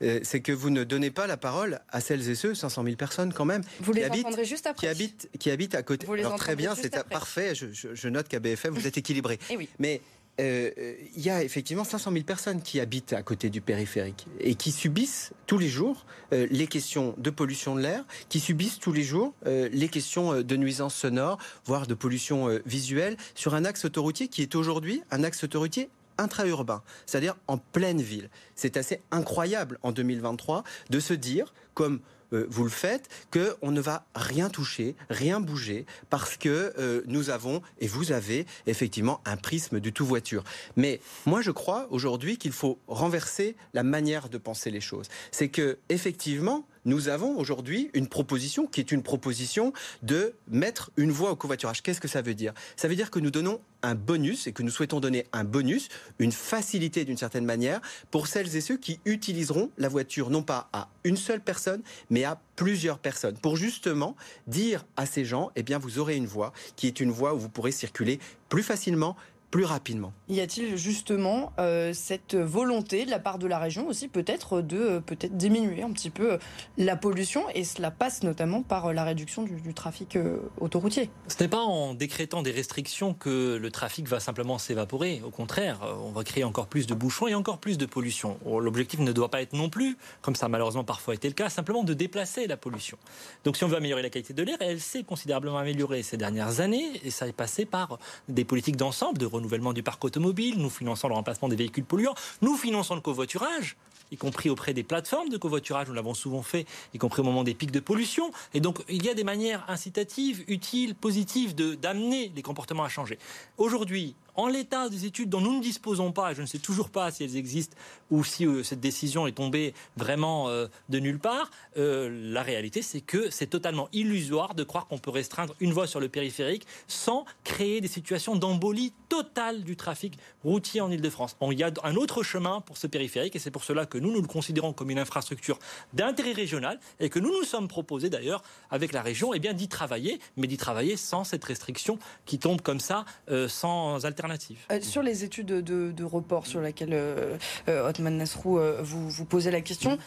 euh, 0.02 0.21
c'est 0.23 0.40
que 0.40 0.52
vous 0.52 0.71
ne 0.71 0.85
donnez 0.85 1.11
pas 1.11 1.26
la 1.26 1.37
parole 1.37 1.81
à 1.88 2.00
celles 2.00 2.28
et 2.28 2.35
ceux, 2.35 2.55
500 2.55 2.85
000 2.85 2.97
personnes 2.97 3.33
quand 3.33 3.47
même, 3.47 3.62
vous 3.81 3.93
qui, 3.93 4.00
les 4.00 4.05
habitent, 4.05 4.45
juste 4.45 4.66
après. 4.66 4.87
qui 4.87 4.90
habitent, 4.90 5.28
qui 5.38 5.50
habitent 5.50 5.75
à 5.75 5.83
côté. 5.83 6.07
Alors 6.07 6.37
très 6.37 6.57
bien, 6.57 6.75
c'est 6.75 7.02
parfait. 7.05 7.55
Je, 7.55 7.66
je, 7.73 8.09
note 8.09 8.28
qu'à 8.28 8.38
BFM 8.38 8.75
vous 8.75 8.87
êtes 8.87 8.99
équilibré. 8.99 9.38
Eh 9.49 9.57
oui. 9.57 9.69
Mais 9.78 10.00
euh, 10.40 10.71
il 11.14 11.23
y 11.23 11.31
a 11.31 11.43
effectivement 11.43 11.85
500 11.85 12.12
000 12.12 12.25
personnes 12.25 12.62
qui 12.62 12.81
habitent 12.81 13.12
à 13.12 13.23
côté 13.23 13.50
du 13.50 13.61
périphérique 13.61 14.26
et 14.40 14.55
qui 14.55 14.71
subissent 14.71 15.33
tous 15.47 15.59
les 15.59 15.69
jours 15.69 16.05
euh, 16.33 16.47
les 16.50 16.66
questions 16.66 17.14
de 17.19 17.31
pollution 17.31 17.75
de 17.75 17.81
l'air, 17.81 18.05
qui 18.28 18.40
subissent 18.40 18.78
tous 18.78 18.93
les 18.93 19.02
jours 19.02 19.35
les 19.47 19.88
questions 19.88 20.43
de 20.43 20.57
nuisances 20.57 20.95
sonores, 20.95 21.38
voire 21.64 21.87
de 21.87 21.95
pollution 21.95 22.49
visuelle 22.66 23.16
sur 23.35 23.55
un 23.55 23.64
axe 23.64 23.85
autoroutier 23.85 24.28
qui 24.28 24.43
est 24.43 24.55
aujourd'hui 24.55 25.02
un 25.11 25.25
axe 25.25 25.45
autoroutier 25.45 25.88
intra-urbain, 26.19 26.83
c'est-à-dire 27.05 27.37
en 27.47 27.59
pleine 27.59 28.00
ville. 28.00 28.31
C'est 28.55 28.76
assez 28.76 29.00
incroyable 29.11 29.78
en 29.83 29.93
2023 29.93 30.64
de 30.90 31.00
se 31.00 31.14
dire, 31.14 31.55
comme 31.75 32.00
euh, 32.33 32.47
vous 32.49 32.64
le 32.64 32.71
faites, 32.71 33.09
qu'on 33.30 33.71
ne 33.71 33.80
va 33.80 34.06
rien 34.14 34.49
toucher, 34.49 34.97
rien 35.11 35.40
bouger, 35.40 35.87
parce 36.11 36.37
que 36.37 36.73
euh, 36.78 37.02
nous 37.06 37.30
avons, 37.30 37.62
et 37.78 37.87
vous 37.87 38.12
avez, 38.12 38.47
effectivement, 38.66 39.21
un 39.25 39.37
prisme 39.37 39.80
du 39.80 39.92
tout 39.92 40.06
voiture. 40.06 40.45
Mais 40.76 41.00
moi, 41.25 41.40
je 41.40 41.50
crois 41.50 41.87
aujourd'hui 41.90 42.38
qu'il 42.38 42.52
faut 42.52 42.78
renverser 42.88 43.56
la 43.75 43.83
manière 43.83 44.28
de 44.28 44.38
penser 44.38 44.71
les 44.71 44.80
choses. 44.80 45.09
C'est 45.30 45.49
que, 45.49 45.78
effectivement, 45.88 46.66
nous 46.87 47.09
avons 47.09 47.37
aujourd'hui 47.37 47.90
une 47.93 48.07
proposition 48.07 48.66
qui 48.66 48.81
est 48.81 48.93
une 48.93 49.02
proposition 49.02 49.73
de 50.02 50.33
mettre 50.49 50.90
une 50.97 51.11
voie 51.11 51.33
au 51.33 51.37
covoiturage. 51.37 51.83
Qu'est-ce 51.83 52.00
que 52.00 52.09
ça 52.09 52.23
veut 52.23 52.35
dire? 52.35 52.55
Ça 52.76 52.88
veut 52.88 52.95
dire 52.95 53.11
que 53.11 53.19
nous 53.19 53.31
donnons 53.31 53.61
un 53.83 53.95
bonus 53.95 54.47
et 54.47 54.52
que 54.52 54.62
nous 54.62 54.71
souhaitons 54.71 55.00
donner 55.00 55.26
un 55.33 55.45
bonus, 55.45 55.88
une 56.19 56.33
facilité 56.33 57.05
d'une 57.05 57.16
certaine 57.16 57.45
manière 57.45 57.81
pour 58.11 58.26
celles 58.28 58.57
et 58.57 58.61
ceux 58.61 58.76
qui 58.76 59.00
utiliseront 59.05 59.71
la 59.78 59.88
voiture 59.88 60.31
non 60.31 60.43
pas 60.43 60.69
à 60.73 60.88
une 61.05 61.16
seule 61.16 61.40
personne 61.40 61.83
mais 62.09 62.25
à 62.25 62.40
plusieurs 62.55 62.99
personnes 62.99 63.37
pour 63.37 63.57
justement 63.57 64.16
dire 64.47 64.87
à 64.97 65.07
ces 65.07 65.25
gens 65.25 65.50
eh 65.57 65.62
bien 65.62 65.78
vous 65.78 65.99
aurez 65.99 66.16
une 66.16 66.26
voie 66.26 66.52
qui 66.76 66.87
est 66.87 67.00
une 67.00 67.11
voie 67.11 67.35
où 67.35 67.38
vous 67.38 67.49
pourrez 67.49 67.73
circuler 67.73 68.19
plus 68.49 68.62
facilement 68.62 69.16
plus 69.57 69.65
rapidement. 69.65 70.13
Y 70.29 70.41
a-t-il 70.41 70.77
justement 70.77 71.51
euh, 71.59 71.95
cette 71.95 72.35
volonté 72.35 73.07
de 73.07 73.11
la 73.11 73.19
part 73.19 73.39
de 73.39 73.47
la 73.47 73.59
région 73.59 73.89
aussi 73.89 74.07
peut-être 74.07 74.61
de 74.61 74.77
euh, 74.77 75.01
peut-être 75.01 75.35
diminuer 75.39 75.83
un 75.83 75.93
petit 75.93 76.11
peu 76.11 76.33
euh, 76.33 76.39
la 76.77 76.95
pollution? 76.95 77.43
Et 77.55 77.65
cela 77.65 77.91
passe 77.91 78.23
notamment 78.23 78.63
par 78.63 78.93
la 78.93 79.03
réduction 79.03 79.45
du, 79.45 79.55
du 79.55 79.73
trafic 79.73 80.19
autoroutier 80.61 81.09
Ce 81.29 81.43
n'est 81.43 81.49
pas 81.49 81.63
en 81.63 81.95
décrétant 81.95 82.43
des 82.43 82.51
restrictions 82.51 83.15
que 83.15 83.57
le 83.57 83.71
trafic 83.71 84.07
va 84.09 84.21
simplement 84.21 84.59
s'évaporer. 84.59 85.23
Au 85.25 85.31
contraire, 85.31 85.81
on 86.03 86.11
va 86.11 86.23
créer 86.23 86.45
encore 86.45 86.67
plus 86.67 86.87
de 86.87 86.93
bouchons 86.93 87.27
et 87.27 87.35
encore 87.35 87.57
plus 87.57 87.79
de 87.79 87.87
pollution. 87.87 88.39
L'objectif 88.45 89.01
ne 89.01 89.13
doit 89.13 89.31
pas 89.31 89.41
être 89.41 89.55
non 89.55 89.71
plus, 89.71 89.97
comme 90.21 90.37
ça 90.37 90.47
a 90.47 90.49
malheureusement 90.51 90.85
parfois 90.85 91.15
été 91.15 91.29
le 91.29 91.35
cas, 91.35 91.49
simplement 91.49 91.83
de 91.83 91.95
déplacer 91.95 92.47
la 92.47 92.59
pollution. 92.59 92.99
Donc 93.45 93.57
si 93.57 93.65
on 93.65 93.69
veut 93.69 93.79
améliorer 93.79 94.03
la 94.03 94.11
qualité 94.11 94.35
de 94.35 94.43
l'air, 94.43 94.59
elle 94.61 94.81
s'est 94.81 95.05
considérablement 95.05 95.57
améliorée 95.57 96.03
ces 96.03 96.19
dernières 96.19 96.61
années 96.61 97.01
et 97.03 97.11
ça 97.11 97.27
est 97.27 97.33
passé 97.33 97.65
par 97.65 97.99
des 98.29 98.45
politiques 98.45 98.77
d'ensemble 98.77 99.17
de 99.19 99.25
renouvellement 99.47 99.73
du 99.73 99.83
parc 99.83 100.05
automobile, 100.05 100.59
nous 100.59 100.71
finançons 100.71 101.09
le 101.09 101.15
remplacement 101.15 101.49
des 101.49 101.57
véhicules 101.57 101.85
polluants, 101.85 102.15
nous 102.43 102.57
finançons 102.57 102.97
le 102.97 103.00
covoiturage 103.00 103.76
y 104.12 104.17
compris 104.17 104.50
auprès 104.50 104.73
des 104.73 104.85
plateformes 104.85 105.29
de 105.31 105.37
covoiturage, 105.37 105.88
nous 105.88 105.95
l'avons 105.95 106.15
souvent 106.15 106.43
fait, 106.43 106.65
y 106.95 106.99
compris 106.99 107.23
au 107.23 107.25
moment 107.25 107.43
des 107.43 107.55
pics 107.55 107.73
de 107.73 107.81
pollution. 107.81 108.31
Et 108.55 108.61
donc, 108.61 108.79
il 108.88 109.05
y 109.05 109.09
a 109.09 109.15
des 109.15 109.25
manières 109.25 109.65
incitatives, 109.67 110.45
utiles, 110.47 110.95
positives 110.95 111.57
d'amener 111.57 112.31
les 112.35 112.43
comportements 112.43 112.85
à 112.85 112.88
changer. 112.88 113.19
Aujourd'hui, 113.59 114.15
en 114.37 114.49
l'état 114.49 114.88
des 114.88 115.07
études 115.07 115.31
dont 115.31 115.40
nous 115.40 115.57
ne 115.57 115.62
disposons 115.62 116.12
pas, 116.12 116.35
je 116.35 116.43
ne 116.43 116.47
sais 116.47 116.59
toujours 116.59 116.90
pas 116.90 117.11
si 117.11 117.25
elles 117.25 117.37
existent 117.37 117.76
ou 118.11 118.23
si 118.23 118.47
euh, 118.47 118.62
cette 118.62 118.81
décision 118.81 119.26
est 119.26 119.33
tombée 119.33 119.75
vraiment 119.97 120.49
euh, 120.49 120.66
de 120.88 120.99
nulle 120.99 121.19
part, 121.19 121.50
euh, 121.76 122.33
la 122.33 122.43
réalité 122.43 122.83
c'est 122.83 123.00
que 123.00 123.31
c'est 123.31 123.47
totalement 123.47 123.88
illusoire 123.93 124.55
de 124.55 124.62
croire 124.62 124.87
qu'on 124.87 124.99
peut 124.99 125.11
restreindre 125.11 125.55
une 125.61 125.73
voie 125.73 125.87
sur 125.87 126.00
le 126.00 126.09
périphérique 126.09 126.66
sans 126.87 127.25
créer 127.45 127.81
des 127.81 127.88
situations 127.88 128.37
d'embolie 128.37 128.93
totale 129.09 129.64
du 129.64 129.76
trafic 129.76 130.19
routier 130.45 130.81
en 130.81 130.90
Ile-de-France. 130.90 131.37
Il 131.50 131.59
y 131.59 131.64
a 131.64 131.71
un 131.83 131.97
autre 131.97 132.23
chemin 132.23 132.61
pour 132.61 132.76
ce 132.76 132.87
périphérique 132.87 133.37
et 133.37 133.38
c'est 133.38 133.50
pour 133.50 133.64
cela 133.64 133.87
que 133.87 133.99
nous, 133.99 134.12
nous 134.12 134.21
le 134.21 134.28
considérons 134.28 134.73
comme 134.73 134.90
une 134.90 134.99
infrastructure 134.99 135.59
d'intérêt 135.95 136.33
régional 136.33 136.78
et 137.00 137.09
que 137.09 137.19
nous 137.19 137.31
nous 137.31 137.45
sommes 137.45 137.69
proposés 137.69 138.11
d'ailleurs 138.11 138.43
avec 138.71 138.93
la 138.93 139.02
région 139.02 139.33
eh 139.33 139.38
bien 139.38 139.55
d'y 139.55 139.69
travailler, 139.69 140.21
mais 140.37 140.47
d'y 140.47 140.57
travailler 140.57 140.97
sans 140.97 141.25
cette 141.25 141.45
restriction 141.45 141.99
qui 142.26 142.38
tombe 142.38 142.61
comme 142.61 142.81
ça, 142.81 143.05
sans 143.49 144.05
alternative 144.05 144.25
euh, 144.71 144.80
sur 144.80 145.02
les 145.02 145.25
études 145.25 145.47
de, 145.47 146.04
report 146.04 146.47
sur 146.47 146.61
lesquelles 146.61 146.92
euh, 146.92 147.37
euh 147.68 147.88
Otman 147.88 148.16
Nasrou 148.16 148.59
euh, 148.59 148.80
vous, 148.83 149.09
vous 149.09 149.25
posez 149.25 149.50
la 149.50 149.61
question, 149.61 149.99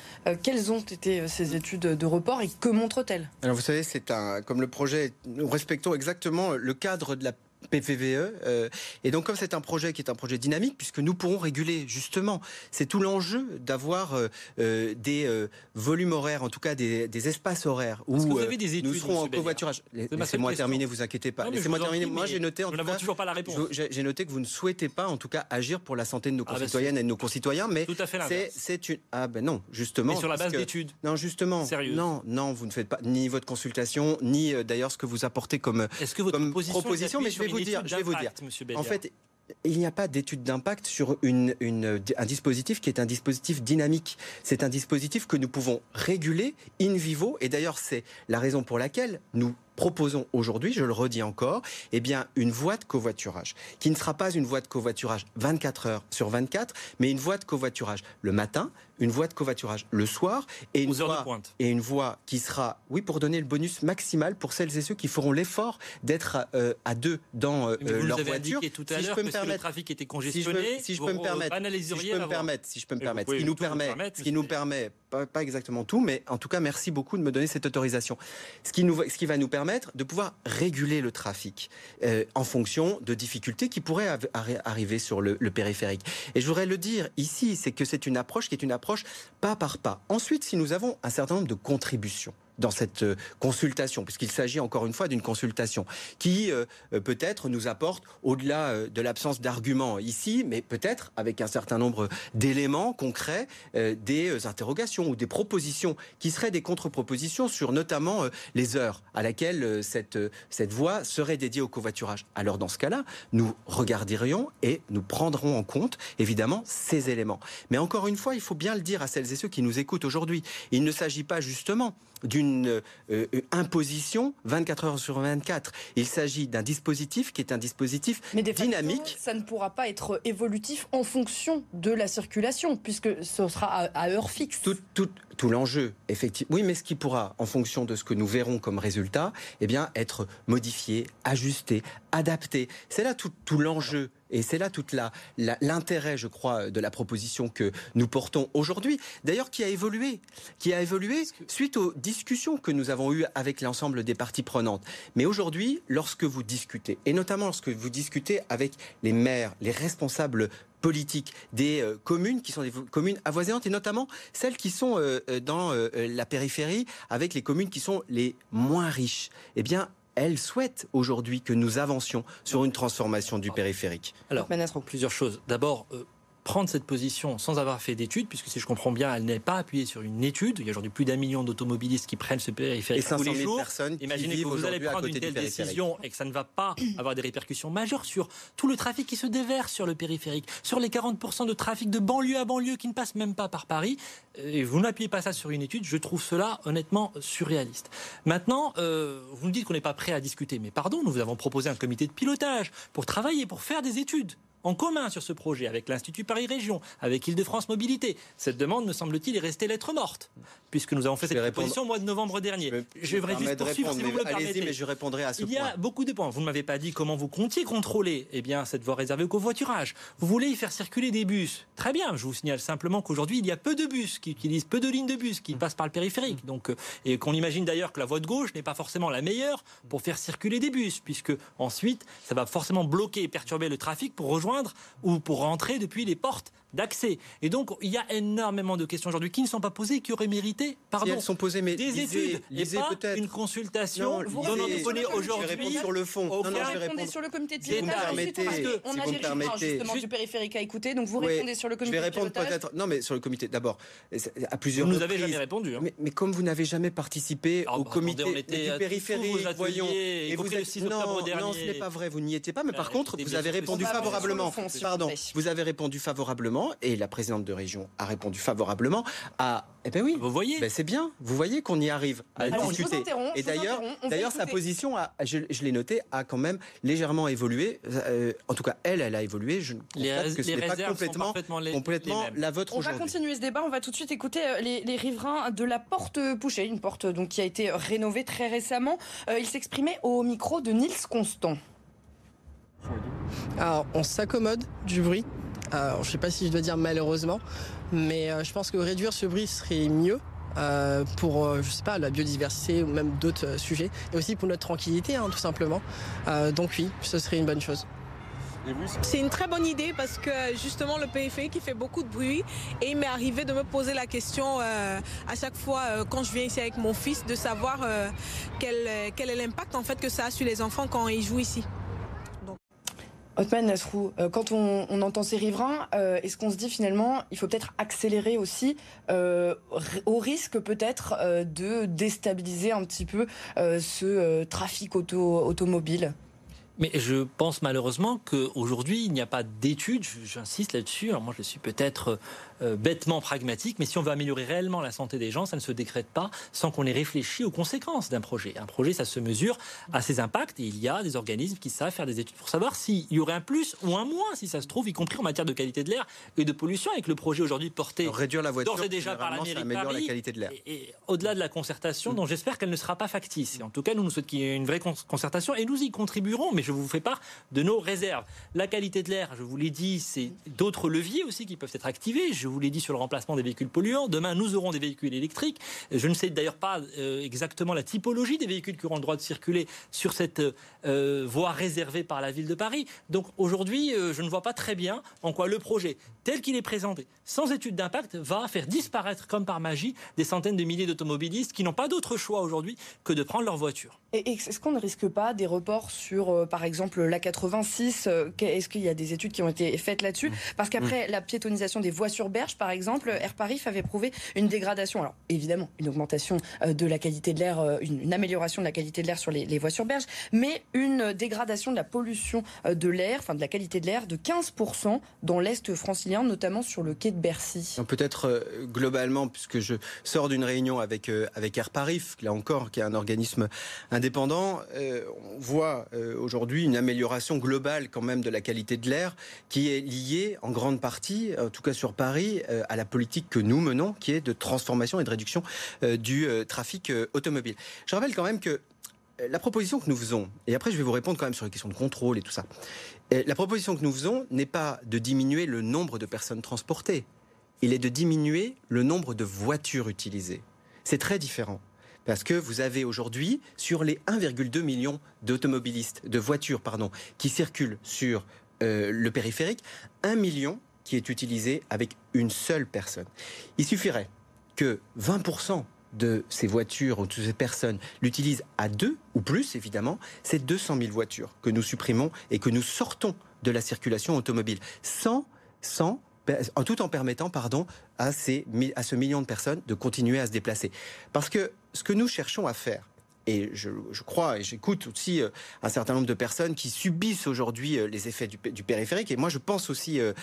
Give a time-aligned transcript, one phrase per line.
[0.44, 4.42] quelles ont été ces études de report et que montrent-elles Alors vous savez, c'est un
[4.42, 7.34] comme le projet, nous respectons exactement le cadre de la
[7.68, 8.34] PVVE.
[8.46, 8.70] Euh,
[9.04, 11.86] et donc, comme c'est un projet qui est un projet dynamique, puisque nous pourrons réguler
[11.88, 14.28] justement, c'est tout l'enjeu d'avoir euh,
[14.60, 15.30] euh, des
[15.76, 19.20] volumes horaires, en tout cas des, espaces horaires où vous avez des études, nous serons
[19.24, 19.84] en covoiturage.
[19.94, 21.50] Laissez-moi terminer, vous inquiétez pas.
[21.50, 22.06] Laissez-moi terminer.
[22.06, 23.56] Moi, j'ai noté en tout cas, toujours pas la réponse.
[23.72, 26.36] J'ai noté que vous ne souhaitez pas, en tout cas, agir pour la santé de
[26.36, 27.86] nos ah, bah, concitoyennes et de nos concitoyens, mais
[28.52, 30.14] c'est une ah ben non, justement.
[30.14, 30.92] Mais sur la base d'études.
[31.04, 31.66] Non, justement.
[31.66, 31.94] Sérieux.
[31.94, 35.60] Non, non, vous ne faites pas ni votre consultation, ni d'ailleurs ce que vous apportez
[35.60, 38.32] comme, Est-ce que votre comme proposition, mais je vais vous dire, je vais vous dire.
[38.76, 39.12] En fait,
[39.64, 41.56] il n'y a pas d'étude d'impact sur une,
[42.18, 44.18] un dispositif qui est un dispositif dynamique.
[44.44, 47.38] C'est un dispositif que nous pouvons réguler in vivo.
[47.42, 51.62] Et d'ailleurs, c'est la raison pour laquelle nous proposons aujourd'hui, je le redis encore,
[51.94, 55.88] eh bien, une voie de covoiturage qui ne sera pas une voie de covoiturage 24
[55.88, 60.06] heures sur 24, mais une voie de covoiturage le matin, une voie de covoiturage le
[60.06, 61.26] soir et une, voie,
[61.60, 64.96] et une voie qui sera, oui, pour donner le bonus maximal pour celles et ceux
[64.96, 68.60] qui feront l'effort d'être euh, à deux dans euh, leur voiture.
[68.74, 71.22] Tout à si je peux me permettre, le trafic était congestionné, si je peux, me
[71.22, 73.96] permettre, si je peux me permettre, si je peux me permettre, ce qui nous permet,
[74.14, 77.24] ce qui nous permet, pas, pas, exactement tout, mais en tout cas, merci beaucoup de
[77.24, 78.18] me donner cette autorisation.
[78.66, 81.70] Ce qui, nous, ce qui va nous permettre de pouvoir réguler le trafic
[82.04, 84.18] euh, en fonction de difficultés qui pourraient
[84.66, 86.02] arriver sur le, le, périphérique.
[86.36, 89.04] Et je voudrais le dire ici, c'est que c'est une approche qui est une approche
[89.42, 90.02] pas par pas.
[90.10, 94.60] Ensuite, si nous avons un certain nombre de contributions, dans cette euh, consultation, puisqu'il s'agit
[94.60, 95.86] encore une fois d'une consultation
[96.20, 101.48] qui euh, euh, peut-être nous apporte, au-delà de l'absence d'arguments ici, mais peut-être avec un
[101.48, 108.24] certain nombre d'éléments concrets, des interrogations ou des propositions qui seraient des contre-propositions sur notamment
[108.56, 110.18] les heures à laquelle cette,
[110.50, 112.26] cette voie serait dédiée au covoiturage.
[112.36, 117.40] Alors dans ce cas-là, nous regarderions et nous prendrons en compte évidemment ces éléments.
[117.70, 119.80] Mais encore une fois, il faut bien le dire à celles et ceux qui nous
[119.80, 125.72] écoutent aujourd'hui, il ne s'agit pas justement d'une euh, euh, imposition 24 heures sur 24.
[125.96, 129.18] Il s'agit d'un dispositif qui est un dispositif Mais dynamique.
[129.20, 134.10] ça ne pourra pas être évolutif en fonction de la circulation, puisque ce sera à,
[134.10, 134.62] heure fixe.
[134.62, 136.56] Tout, tout, tout l'enjeu, effectivement.
[136.56, 139.68] Oui, mais ce qui pourra, en fonction de ce que nous verrons comme résultat, eh
[139.68, 142.68] bien, être modifié, ajusté, adapté.
[142.90, 146.92] C'est là tout, tout l'enjeu et c'est là toute la, l'intérêt, je crois, de la
[146.92, 149.00] proposition que nous portons aujourd'hui.
[149.24, 150.22] D'ailleurs, qui a évolué,
[150.60, 154.84] qui a évolué suite aux discussions que nous avons eues avec l'ensemble des parties prenantes.
[155.16, 160.50] Mais aujourd'hui, lorsque vous discutez, et notamment lorsque vous discutez avec les maires, les responsables
[160.82, 165.20] politiques des euh, communes qui sont des communes avoisinantes et notamment celles qui sont euh,
[165.30, 169.30] euh, dans la périphérie avec les communes qui sont les moins riches.
[169.56, 174.14] Eh bien, elle souhaite aujourd'hui que nous avancions sur une transformation du périphérique.
[174.30, 174.48] Alors,
[174.86, 175.42] plusieurs choses.
[175.48, 175.88] D'abord,
[176.44, 179.58] prendre cette position sans avoir fait d'études, puisque si je comprends bien, elle n'est pas
[179.58, 180.60] appuyée sur une étude.
[180.60, 183.62] Il y a aujourd'hui plus d'un million d'automobilistes qui prennent ce périphérique tous les jours.
[184.02, 187.16] Imaginez que vous allez prendre une telle décision et que ça ne va pas avoir
[187.16, 190.90] des répercussions majeures sur tout le trafic qui se déverse sur le périphérique, sur les
[190.90, 193.98] 40% de trafic de banlieue à banlieue qui ne passe même pas par Paris.
[194.38, 195.84] Et vous n'appuyez pas ça sur une étude.
[195.84, 197.90] Je trouve cela honnêtement surréaliste.
[198.26, 201.20] Maintenant, euh, vous nous dites qu'on n'est pas prêt à discuter, mais pardon, nous vous
[201.20, 205.22] avons proposé un comité de pilotage pour travailler, pour faire des études en commun sur
[205.22, 208.18] ce projet avec l'Institut Paris Région, avec Île-de-France Mobilité.
[208.38, 210.32] Cette demande, me semble-t-il, est restée lettre morte,
[210.72, 212.72] puisque nous avons fait cette proposition au mois de novembre dernier.
[213.02, 214.62] Je, vais juste poursuivre, si vous le permettez.
[214.62, 216.30] mais je répondrai à ce Il y a beaucoup de points.
[216.30, 219.28] Vous ne m'avez pas dit comment vous comptiez contrôler eh bien, cette voie réservée au
[219.28, 219.96] covoiturage.
[220.20, 221.66] Vous voulez y faire circuler des bus.
[221.76, 224.66] Très bien, je vous signale simplement qu'aujourd'hui, il y a peu de bus qui utilisent
[224.66, 226.46] peu de lignes de bus qui passent par le périphérique.
[226.46, 226.76] Donc, euh,
[227.06, 230.02] et qu'on imagine d'ailleurs que la voie de gauche n'est pas forcément la meilleure pour
[230.02, 234.28] faire circuler des bus, puisque ensuite, ça va forcément bloquer et perturber le trafic pour
[234.28, 234.49] rejoindre
[235.04, 237.18] ou pour rentrer depuis les portes d'accès.
[237.42, 240.14] Et donc, il y a énormément de questions aujourd'hui qui ne sont pas posées, qui
[240.14, 244.44] auraient mérité, pardon, elles sont posées, mais des études, lisez et pas une consultation vous
[244.44, 245.74] dont on connaît aujourd'hui.
[245.74, 246.26] sur le fond.
[246.26, 247.94] Non, non, je vais répondre sur le comité de pilotage.
[248.84, 251.98] Qu'on a j'ai justement du périphérique à écouter, donc vous répondez sur le comité.
[251.98, 252.72] Je vais répondre peut-être.
[252.74, 253.48] Non, mais sur le comité.
[253.48, 253.78] D'abord,
[254.50, 255.76] à plusieurs Vous nous avez jamais répondu.
[255.76, 255.82] Hein.
[255.98, 259.88] Mais comme vous n'avez jamais participé au comité du périphérique, voyons.
[259.90, 260.50] Et vous
[261.40, 262.10] non, ce n'est pas vrai.
[262.10, 262.64] Vous n'y étiez pas.
[262.64, 264.54] Mais par contre, vous avez répondu favorablement.
[264.82, 265.10] Pardon.
[265.34, 269.04] Vous avez répondu favorablement et la présidente de région a répondu favorablement
[269.38, 269.66] à.
[269.86, 270.18] Eh ben oui.
[270.20, 270.60] Vous voyez.
[270.60, 271.12] Ben c'est bien.
[271.22, 273.04] Vous voyez qu'on y arrive à discuter.
[273.36, 277.80] Et d'ailleurs, d'ailleurs, sa position, a, je, l'ai noté, a quand même légèrement évolué.
[277.86, 279.62] Euh, en tout cas, elle, elle a évolué.
[279.62, 281.34] Je constate que ce n'est pas complètement,
[281.74, 283.64] complètement la vôtre On va continuer ce débat.
[283.66, 287.06] On va tout de suite écouter euh, les, riverains de la Porte Pouchée, une porte
[287.06, 288.98] donc qui a été rénovée très récemment.
[289.30, 291.58] Euh, il s'exprimait au micro de Nils Constant.
[293.58, 295.26] Alors, on s'accommode du bruit.
[295.72, 297.40] Alors, je ne sais pas si je dois dire malheureusement,
[297.92, 300.20] mais euh, je pense que réduire ce bruit serait mieux.
[300.58, 304.48] Euh, pour, euh, je sais pas, la biodiversité ou même d'autres sujets, et aussi pour
[304.48, 305.80] notre tranquillité, hein, tout simplement.
[306.56, 307.86] donc oui, ce serait une bonne chose.
[309.04, 310.30] C'est une très bonne idée parce que
[310.62, 312.44] justement le périphérique qui fait beaucoup de bruit
[312.82, 316.44] et il m'est arrivé de me poser la question à chaque fois quand je viens
[316.44, 317.80] ici avec mon fils de savoir
[318.60, 321.40] quel, quel est l'impact en fait que ça a sur les enfants quand ils jouent
[321.40, 321.64] ici.
[323.40, 327.38] Otman Nasrou, euh, quand on, entend ces riverains, euh, est-ce qu'on se dit finalement, il
[327.38, 328.76] faut peut-être accélérer aussi,
[329.10, 329.56] euh,
[330.06, 336.14] au risque peut-être de déstabiliser un petit peu ce trafic auto, automobile?
[336.80, 341.60] Mais je pense malheureusement qu'aujourd'hui, il n'y a pas d'études, j'insiste là-dessus, moi je suis
[341.60, 342.20] peut-être
[342.62, 345.62] euh, bêtement pragmatique, mais si on veut améliorer réellement la santé des gens, ça ne
[345.62, 348.58] se décrète pas sans qu'on ait réfléchi aux conséquences d'un projet.
[348.58, 349.58] Un projet, ça se mesure
[349.94, 352.50] à ses impacts et il y a des organismes qui savent faire des études pour
[352.50, 355.20] savoir s'il y aurait un plus ou un moins, si ça se trouve, y compris
[355.20, 358.42] en matière de qualité de l'air et de pollution, avec le projet aujourd'hui porté réduire
[358.42, 360.52] la voiture, et déjà par la mairie de Paris, la qualité de l'air.
[360.66, 363.60] Et, au-delà de la concertation, dont j'espère qu'elle ne sera pas factice.
[363.62, 365.92] en tout cas, nous nous souhaitons qu'il y ait une vraie concertation et nous y
[365.92, 368.26] contribuerons, mais je vous fais part de nos réserves.
[368.54, 371.86] La qualité de l'air, je vous l'ai dit, c'est d'autres leviers aussi qui peuvent être
[371.86, 372.34] activés.
[372.34, 374.08] Je vous l'ai dit sur le remplacement des véhicules polluants.
[374.08, 375.60] Demain, nous aurons des véhicules électriques.
[375.92, 379.16] Je ne sais d'ailleurs pas euh, exactement la typologie des véhicules qui auront le droit
[379.16, 380.42] de circuler sur cette
[380.86, 382.86] euh, voie réservée par la ville de Paris.
[383.10, 386.56] Donc aujourd'hui, euh, je ne vois pas très bien en quoi le projet, tel qu'il
[386.56, 390.86] est présenté, sans étude d'impact, va faire disparaître comme par magie des centaines de milliers
[390.86, 394.00] d'automobilistes qui n'ont pas d'autre choix aujourd'hui que de prendre leur voiture.
[394.14, 398.08] Et est-ce qu'on ne risque pas des reports sur, par exemple, la 86
[398.42, 400.30] Est-ce qu'il y a des études qui ont été faites là-dessus?
[400.30, 400.36] Mmh.
[400.58, 401.12] Parce qu'après mmh.
[401.12, 405.02] la piétonisation des voies sur par exemple, Air Paris avait prouvé une dégradation.
[405.02, 408.72] Alors évidemment, une augmentation euh, de la qualité de l'air, euh, une, amélioration de la
[408.72, 412.76] qualité de l'air sur les, voies sur berge, mais une dégradation de la pollution euh,
[412.76, 416.84] de l'air, enfin de la qualité de l'air, de 15% dans l'est francilien, notamment sur
[416.84, 417.78] le quai de Bercy.
[417.88, 422.84] Peut-être globalement, puisque je sors d'une réunion avec avec Air Paris, là encore, qui est
[422.84, 423.48] un organisme
[423.92, 425.88] indépendant, on voit
[426.20, 429.16] aujourd'hui une amélioration globale quand même de la qualité de l'air,
[429.50, 432.29] qui est liée en grande partie, en tout cas sur Paris,
[432.70, 435.44] à la politique que nous menons, qui est de transformation et de réduction
[435.84, 437.56] euh, du euh, trafic euh, automobile.
[437.86, 438.62] Je rappelle quand même que
[439.30, 441.52] la proposition que nous faisons, et après je vais vous répondre quand même sur les
[441.52, 442.46] questions de contrôle et tout ça,
[443.12, 447.04] la proposition que nous faisons n'est pas de diminuer le nombre de personnes transportées,
[447.62, 450.42] il est de diminuer le nombre de voitures utilisées.
[450.86, 451.60] C'est très différent.
[452.06, 457.78] Parce que vous avez aujourd'hui, sur les 1,2 million d'automobilistes, de voitures, pardon, qui circulent
[457.84, 458.26] sur
[458.62, 459.64] le périphérique,
[460.04, 463.06] 1 million qui est utilisé avec une seule personne.
[463.60, 464.10] Il suffirait
[464.56, 470.00] que 20% de ces voitures ou de ces personnes l'utilisent à deux ou plus, évidemment,
[470.24, 474.58] c'est 200 000 voitures que nous supprimons et que nous sortons de la circulation automobile
[474.82, 475.28] sans,
[476.66, 477.68] tout en permettant pardon,
[478.00, 480.72] à, à ce million de personnes de continuer à se déplacer.
[481.14, 482.90] Parce que ce que nous cherchons à faire,
[483.30, 483.70] et je,
[484.04, 485.30] crois et j'écoute aussi euh,
[485.62, 489.30] un certain nombre de personnes qui subissent aujourd'hui euh, les effets du, périphérique et moi
[489.30, 490.14] je pense aussi euh,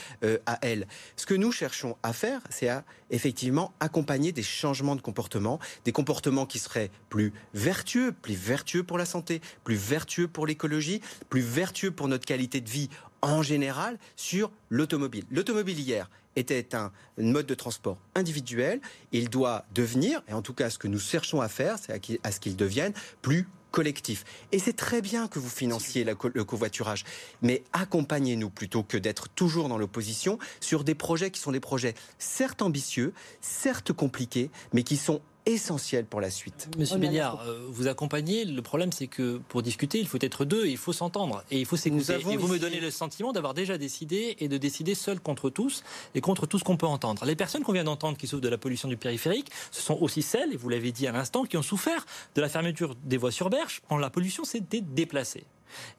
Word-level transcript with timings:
à 0.46 0.58
elles. 0.62 0.88
Ce 1.14 1.24
que 1.24 1.34
nous 1.34 1.52
cherchons 1.52 1.96
à 2.02 2.12
faire, 2.12 2.40
c'est 2.50 2.68
à 2.68 2.84
effectivement 3.10 3.72
accompagner 3.78 4.32
des 4.32 4.42
changements 4.42 4.96
de 4.96 5.00
comportement, 5.00 5.60
des 5.84 5.92
comportements 5.92 6.46
qui 6.46 6.58
seraient 6.58 6.90
plus 7.08 7.32
vertueux, 7.54 8.12
plus 8.12 8.34
vertueux 8.34 8.82
pour 8.82 8.98
la 8.98 9.06
santé, 9.06 9.40
plus 9.62 9.76
vertueux 9.76 10.26
pour 10.26 10.46
l'écologie, 10.46 11.00
plus 11.28 11.40
vertueux 11.40 11.92
pour 11.92 12.08
notre 12.08 12.26
qualité 12.26 12.60
de 12.60 12.68
vie 12.68 12.90
en 13.26 13.42
général 13.42 13.98
sur 14.14 14.50
l'automobile. 14.70 15.24
L'automobile 15.30 15.78
hier 15.78 16.08
était 16.36 16.74
un 16.74 16.92
mode 17.18 17.46
de 17.46 17.54
transport 17.54 17.98
individuel. 18.14 18.80
Il 19.12 19.28
doit 19.28 19.64
devenir, 19.74 20.22
et 20.28 20.32
en 20.32 20.42
tout 20.42 20.54
cas 20.54 20.70
ce 20.70 20.78
que 20.78 20.86
nous 20.86 21.00
cherchons 21.00 21.40
à 21.40 21.48
faire, 21.48 21.76
c'est 21.78 22.18
à 22.22 22.32
ce 22.32 22.40
qu'il 22.40 22.56
devienne 22.56 22.92
plus 23.22 23.48
collectif. 23.72 24.24
Et 24.52 24.58
c'est 24.58 24.74
très 24.74 25.02
bien 25.02 25.28
que 25.28 25.38
vous 25.38 25.50
financiez 25.50 26.04
le 26.04 26.44
covoiturage, 26.44 27.04
mais 27.42 27.62
accompagnez-nous 27.72 28.48
plutôt 28.48 28.82
que 28.82 28.96
d'être 28.96 29.28
toujours 29.28 29.68
dans 29.68 29.76
l'opposition 29.76 30.38
sur 30.60 30.84
des 30.84 30.94
projets 30.94 31.30
qui 31.30 31.40
sont 31.40 31.52
des 31.52 31.60
projets 31.60 31.94
certes 32.18 32.62
ambitieux, 32.62 33.12
certes 33.40 33.92
compliqués, 33.92 34.50
mais 34.72 34.82
qui 34.82 34.96
sont 34.96 35.20
essentiel 35.46 36.04
pour 36.04 36.20
la 36.20 36.30
suite. 36.30 36.68
Monsieur 36.76 36.98
Béliard, 36.98 37.40
euh, 37.46 37.66
vous 37.70 37.86
accompagnez. 37.86 38.44
Le 38.44 38.62
problème, 38.62 38.92
c'est 38.92 39.06
que 39.06 39.38
pour 39.48 39.62
discuter, 39.62 39.98
il 39.98 40.06
faut 40.06 40.18
être 40.20 40.44
deux, 40.44 40.66
il 40.66 40.76
faut 40.76 40.92
s'entendre 40.92 41.44
et 41.50 41.58
il 41.58 41.66
faut 41.66 41.76
s'écouter. 41.76 42.14
Et 42.30 42.36
vous 42.36 42.48
me 42.48 42.58
donnez 42.58 42.80
le 42.80 42.90
sentiment 42.90 43.32
d'avoir 43.32 43.54
déjà 43.54 43.78
décidé 43.78 44.36
et 44.40 44.48
de 44.48 44.58
décider 44.58 44.94
seul 44.94 45.20
contre 45.20 45.48
tous 45.48 45.84
et 46.14 46.20
contre 46.20 46.46
tout 46.46 46.58
ce 46.58 46.64
qu'on 46.64 46.76
peut 46.76 46.86
entendre. 46.86 47.24
Les 47.24 47.36
personnes 47.36 47.62
qu'on 47.62 47.72
vient 47.72 47.84
d'entendre 47.84 48.18
qui 48.18 48.26
souffrent 48.26 48.42
de 48.42 48.48
la 48.48 48.58
pollution 48.58 48.88
du 48.88 48.96
périphérique, 48.96 49.50
ce 49.70 49.80
sont 49.80 49.98
aussi 50.00 50.22
celles, 50.22 50.52
et 50.52 50.56
vous 50.56 50.68
l'avez 50.68 50.92
dit 50.92 51.06
à 51.06 51.12
l'instant, 51.12 51.44
qui 51.44 51.56
ont 51.56 51.62
souffert 51.62 52.04
de 52.34 52.40
la 52.40 52.48
fermeture 52.48 52.96
des 53.04 53.16
voies 53.16 53.30
sur 53.30 53.48
berge 53.48 53.82
quand 53.88 53.98
la 53.98 54.10
pollution 54.10 54.44
s'était 54.44 54.80
déplacée. 54.80 55.44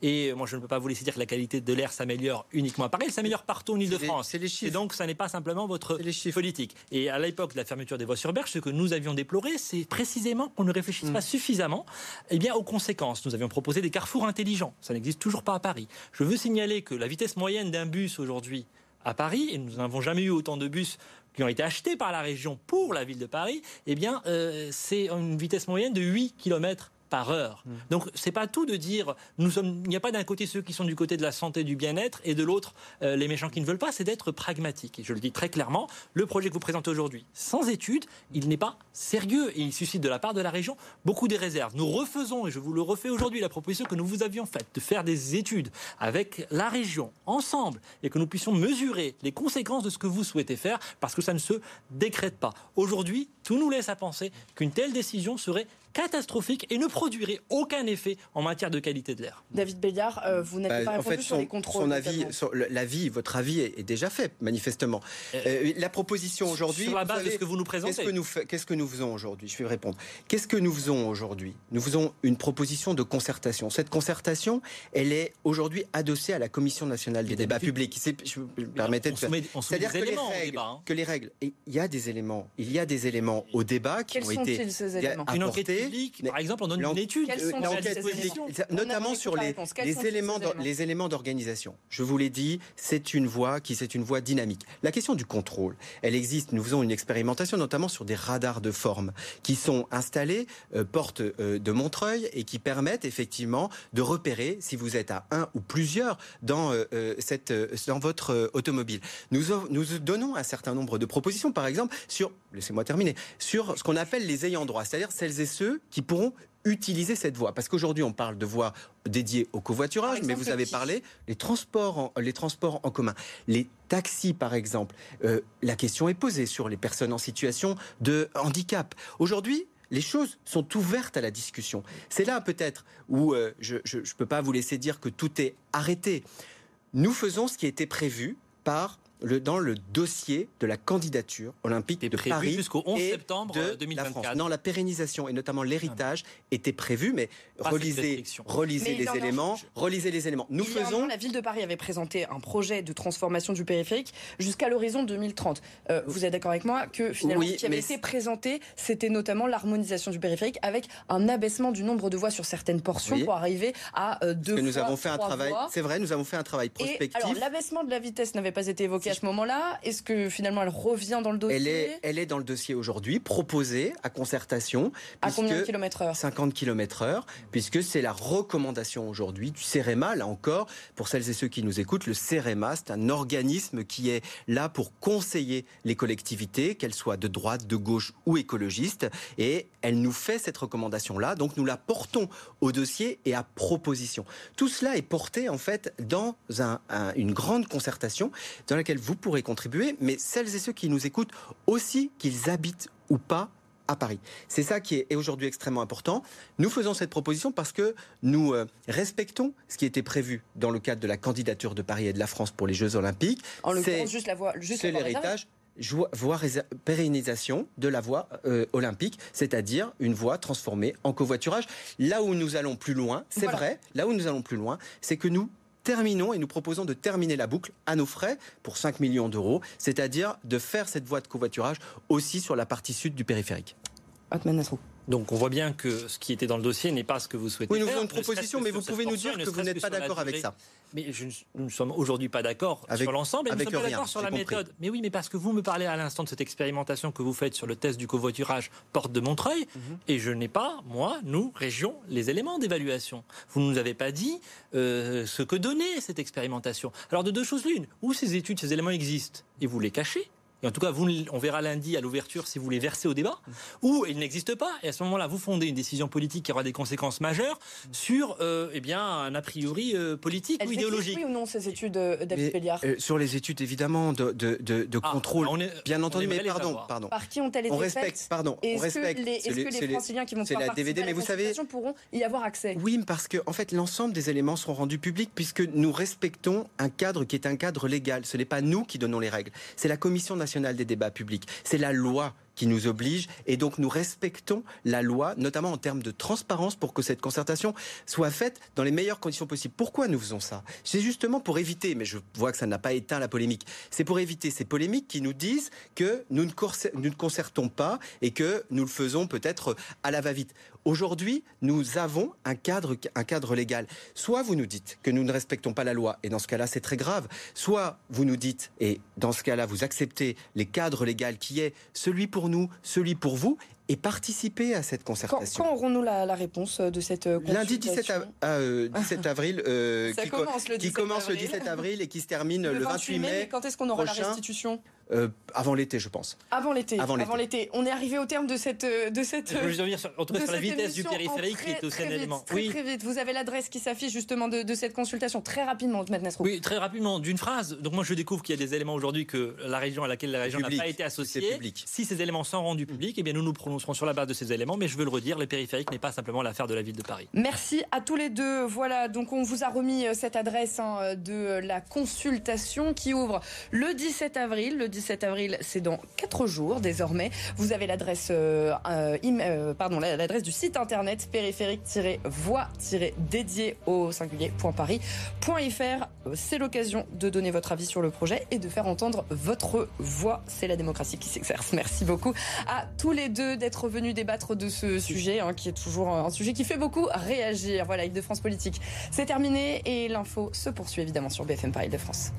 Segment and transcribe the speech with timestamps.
[0.02, 2.46] Et moi, je ne peux pas vous laisser dire que la qualité de l'air s'améliore
[2.52, 4.28] uniquement à Paris, elle s'améliore partout en Ile-de-France.
[4.30, 4.66] C'est les chiffres.
[4.66, 5.98] Et donc, ça n'est pas simplement votre
[6.32, 6.74] politique.
[6.90, 9.58] Et à l'époque de la fermeture des voies sur berge, ce que nous avions déploré,
[9.58, 11.22] c'est précisément qu'on ne réfléchisse pas mm.
[11.22, 11.86] suffisamment
[12.30, 13.24] eh bien, aux conséquences.
[13.26, 14.74] Nous avions proposé des carrefours intelligents.
[14.80, 15.88] Ça n'existe toujours pas à Paris.
[16.12, 18.66] Je veux signaler que la vitesse moyenne d'un bus aujourd'hui
[19.04, 20.98] à Paris, et nous n'avons jamais eu autant de bus
[21.34, 24.68] qui ont été achetés par la région pour la ville de Paris, eh bien, euh,
[24.72, 27.62] c'est une vitesse moyenne de 8 km par heure.
[27.64, 27.70] Mmh.
[27.90, 30.62] Donc c'est pas tout de dire nous sommes il n'y a pas d'un côté ceux
[30.62, 33.50] qui sont du côté de la santé du bien-être et de l'autre euh, les méchants
[33.50, 34.98] qui ne veulent pas, c'est d'être pragmatique.
[34.98, 38.48] Et je le dis très clairement, le projet que vous présentez aujourd'hui, sans études, il
[38.48, 41.74] n'est pas sérieux et il suscite de la part de la région beaucoup des réserves.
[41.76, 44.66] Nous refaisons et je vous le refais aujourd'hui la proposition que nous vous avions faite
[44.74, 49.84] de faire des études avec la région ensemble et que nous puissions mesurer les conséquences
[49.84, 51.54] de ce que vous souhaitez faire parce que ça ne se
[51.90, 52.52] décrète pas.
[52.76, 57.86] Aujourd'hui, tout nous laisse à penser qu'une telle décision serait catastrophique et ne produirait aucun
[57.86, 59.44] effet en matière de qualité de l'air.
[59.50, 61.84] David Béliard, euh, vous n'avez bah, pas répondu sur les contrôles.
[61.84, 62.24] Son avis,
[62.70, 65.00] l'avis, votre avis est, déjà fait, manifestement.
[65.34, 66.84] Euh, euh, la proposition aujourd'hui.
[66.84, 67.94] Sur la base de ce que vous nous présentez.
[67.94, 69.48] Qu'est-ce que nous, qu'est-ce que nous faisons aujourd'hui?
[69.48, 69.96] Je vais répondre.
[70.28, 71.54] Qu'est-ce que nous faisons aujourd'hui?
[71.72, 73.70] Nous faisons une proposition de concertation.
[73.70, 77.98] Cette concertation, elle est aujourd'hui adossée à la Commission nationale des débats publics.
[78.24, 80.80] Je me permettais de C'est-à-dire que, les règles, hein.
[80.84, 84.04] que les règles, il y a des éléments, il y a des éléments au débat
[84.04, 85.24] qui ont été ces éléments?
[86.26, 87.30] Par exemple, on donne une étude,
[88.70, 91.74] notamment sur les, les éléments, les éléments d'organisation.
[91.88, 94.62] Je vous l'ai dit, c'est une voie qui c'est une voie dynamique.
[94.82, 96.52] La question du contrôle, elle existe.
[96.52, 99.12] Nous faisons une expérimentation, notamment sur des radars de forme
[99.42, 104.76] qui sont installés euh, porte euh, de Montreuil et qui permettent effectivement de repérer si
[104.76, 107.52] vous êtes à un ou plusieurs dans euh, cette
[107.86, 109.00] dans votre automobile.
[109.30, 113.82] Nous nous donnons un certain nombre de propositions, par exemple sur laissez-moi terminer sur ce
[113.82, 116.32] qu'on appelle les ayants droit, c'est-à-dire celles et ceux qui pourront
[116.64, 118.72] utiliser cette voie Parce qu'aujourd'hui, on parle de voies
[119.06, 123.14] dédiées au covoiturage, mais vous avez parlé les transports, en, les transports en commun,
[123.46, 124.94] les taxis, par exemple.
[125.24, 128.94] Euh, la question est posée sur les personnes en situation de handicap.
[129.18, 131.82] Aujourd'hui, les choses sont ouvertes à la discussion.
[132.10, 135.54] C'est là peut-être où euh, je ne peux pas vous laisser dire que tout est
[135.72, 136.24] arrêté.
[136.92, 142.16] Nous faisons ce qui était prévu par dans le dossier de la candidature olympique de
[142.16, 144.22] Paris jusqu'au 11 septembre 2024.
[144.22, 147.28] La non, la pérennisation et notamment l'héritage était prévu, mais
[147.58, 150.46] relisez, relisez les éléments, relisez les éléments.
[150.50, 151.06] Nous faisons.
[151.06, 155.62] la ville de Paris avait présenté un projet de transformation du périphérique jusqu'à l'horizon 2030.
[155.90, 159.46] Euh, vous êtes d'accord avec moi que finalement, ce qui avait été présenté, c'était notamment
[159.46, 163.72] l'harmonisation du périphérique avec un abaissement du nombre de voies sur certaines portions pour arriver
[163.94, 164.56] à euh, deux.
[164.56, 165.52] Que nous avons fait un travail.
[165.70, 167.16] C'est vrai, nous avons fait un travail prospectif.
[167.16, 170.62] alors, l'abaissement de la vitesse n'avait pas été évoqué à ce moment-là Est-ce que finalement
[170.62, 174.10] elle revient dans le dossier elle est, elle est dans le dossier aujourd'hui, proposée à
[174.10, 174.92] concertation.
[175.22, 180.16] À combien de kilomètres heure 50 km heure, puisque c'est la recommandation aujourd'hui du CEREMA.
[180.16, 184.10] Là encore, pour celles et ceux qui nous écoutent, le CEREMA, c'est un organisme qui
[184.10, 189.08] est là pour conseiller les collectivités, qu'elles soient de droite, de gauche ou écologistes.
[189.38, 191.34] Et elle nous fait cette recommandation-là.
[191.34, 192.28] Donc nous la portons
[192.60, 194.24] au dossier et à proposition.
[194.56, 196.36] Tout cela est porté en fait dans
[197.16, 198.30] une grande concertation
[198.66, 201.32] dans laquelle vous pourrez contribuer, mais celles et ceux qui nous écoutent
[201.66, 203.50] aussi, qu'ils habitent ou pas
[203.88, 204.20] à Paris.
[204.48, 206.22] C'est ça qui est aujourd'hui extrêmement important.
[206.58, 210.78] Nous faisons cette proposition parce que nous euh, respectons ce qui était prévu dans le
[210.78, 213.42] cadre de la candidature de Paris et de la France pour les Jeux Olympiques.
[213.62, 215.48] En l'occurrence, juste la voie, juste c'est l'héritage
[216.12, 216.40] voie
[216.84, 221.66] pérennisation de la voie euh, olympique, c'est-à-dire une voie transformée en covoiturage.
[221.98, 225.16] Là où nous allons plus loin, c'est vrai, là où nous allons plus loin, c'est
[225.16, 225.48] que nous
[225.88, 229.62] terminons et nous proposons de terminer la boucle à nos frais pour 5 millions d'euros,
[229.78, 231.78] c'est-à-dire de faire cette voie de covoiturage
[232.10, 233.74] aussi sur la partie sud du périphérique.
[235.08, 237.38] Donc on voit bien que ce qui était dans le dossier n'est pas ce que
[237.38, 237.72] vous souhaitez.
[237.72, 240.18] Oui, nous faisons une proposition, mais vous pouvez nous dire que vous n'êtes pas d'accord
[240.18, 240.54] avec ça.
[240.94, 244.08] Mais je, nous ne sommes aujourd'hui pas d'accord sur l'ensemble et nous sommes pas d'accord
[244.08, 244.72] sur la méthode.
[244.80, 247.34] Mais oui, mais parce que vous me parlez à l'instant de cette expérimentation que vous
[247.34, 249.98] faites sur le test du covoiturage porte de Montreuil, mhm.
[250.08, 253.24] et je n'ai pas, moi, nous, région, les éléments d'évaluation.
[253.50, 254.40] Vous ne nous avez pas dit
[254.74, 256.92] euh, ce que donnait cette expérimentation.
[257.10, 260.30] Alors de deux choses l'une, où ces études, ces éléments existent, et vous les cachez,
[260.62, 263.14] et en tout cas, vous, on verra lundi à l'ouverture si vous les versez au
[263.14, 263.38] débat,
[263.82, 266.64] ou il n'existe pas, et à ce moment-là, vous fondez une décision politique qui aura
[266.64, 267.60] des conséquences majeures
[267.92, 271.16] sur euh, eh bien, un a priori euh, politique ou idéologique.
[271.16, 275.00] Oui ou non, ces études, euh, David Pelliard Sur les études, évidemment, de, de, de,
[275.02, 275.48] ah, contrôle,
[275.84, 277.08] bien entendu, mais pardon, pardon.
[277.08, 279.20] Par qui ont-elles été On respecte, pardon, on respecte.
[279.20, 282.42] Est-ce que les, franciliens qui vont pouvoir la DVD, mais vous savez, pourront y avoir
[282.42, 282.76] accès?
[282.82, 286.88] Oui, parce que, en fait, l'ensemble des éléments seront rendus publics puisque nous respectons un
[286.88, 288.24] cadre qui est un cadre légal.
[288.24, 291.46] Ce n'est pas nous qui donnons les règles, c'est la Commission nationale des débats publics.
[291.64, 296.02] C'est la loi qui nous oblige et donc nous respectons la loi, notamment en termes
[296.02, 297.72] de transparence pour que cette concertation
[298.04, 299.74] soit faite dans les meilleures conditions possibles.
[299.76, 300.64] Pourquoi nous faisons ça?
[300.82, 304.04] C'est justement pour éviter, mais je vois que ça n'a pas éteint la polémique, c'est
[304.04, 308.82] pour éviter ces polémiques qui nous disent que nous ne, concertons pas et que nous
[308.82, 310.52] le faisons peut-être à la va-vite.
[310.84, 313.86] Aujourd'hui, nous avons un cadre, un cadre légal.
[314.14, 316.66] Soit vous nous dites que nous ne respectons pas la loi, et dans ce cas-là,
[316.66, 317.28] c'est très grave.
[317.52, 321.74] Soit vous nous dites, et dans ce cas-là, vous acceptez les cadres légaux qui est
[321.92, 323.58] celui pour nous, celui pour vous,
[323.88, 325.64] et participer à cette concertation.
[325.64, 328.88] Quand, aurons-nous la, réponse de cette euh, Lundi 17, 17 euh,
[329.24, 332.80] avril, euh, qui, commence, le, qui commence le 17 avril et qui se termine le,
[332.80, 333.48] 28 mai.
[333.50, 334.80] quand est-ce qu'on aura la restitution?
[335.10, 336.36] Euh, avant l'été, je pense.
[336.50, 336.98] Avant l'été.
[337.00, 337.70] Avant l'été.
[337.72, 339.52] On est arrivé au terme de cette de cette.
[339.52, 342.40] Je veux revenir sur, sur la vitesse du périphérique qui est aussi un élément.
[342.40, 342.68] Très, oui.
[342.68, 343.02] très vite.
[343.02, 346.76] Vous avez l'adresse qui s'affiche justement de, de, cette consultation très rapidement, Maître Oui, très
[346.76, 347.78] rapidement, d'une phrase.
[347.80, 350.30] Donc moi, je découvre qu'il y a des éléments aujourd'hui que la région à laquelle
[350.30, 351.58] la région n'a pas été associée.
[351.86, 354.34] Si ces éléments sont rendus publics, eh bien nous nous prononcerons sur la base de
[354.34, 354.76] ces éléments.
[354.76, 357.02] Mais je veux le redire, le périphérique n'est pas simplement l'affaire de la ville de
[357.02, 357.28] Paris.
[357.32, 358.64] Merci à tous les deux.
[358.64, 359.08] Voilà.
[359.08, 363.40] Donc on vous a remis euh, cette adresse hein, de la consultation qui ouvre
[363.70, 364.76] le 17 avril.
[364.76, 367.30] Le 17 avril, c'est dans 4 jours désormais.
[367.56, 376.08] Vous avez l'adresse euh, euh, euh, pardon l'adresse du site internet périphérique-voix-dédié au singulier.paris.fr.
[376.34, 380.42] C'est l'occasion de donner votre avis sur le projet et de faire entendre votre voix.
[380.46, 381.72] C'est la démocratie qui s'exerce.
[381.72, 382.34] Merci beaucoup
[382.66, 386.30] à tous les deux d'être venus débattre de ce sujet hein, qui est toujours un
[386.30, 387.84] sujet qui fait beaucoup réagir.
[387.86, 388.80] Voilà, Île de France Politique.
[389.10, 392.32] C'est terminé et l'info se poursuit évidemment sur BFM Paris de France.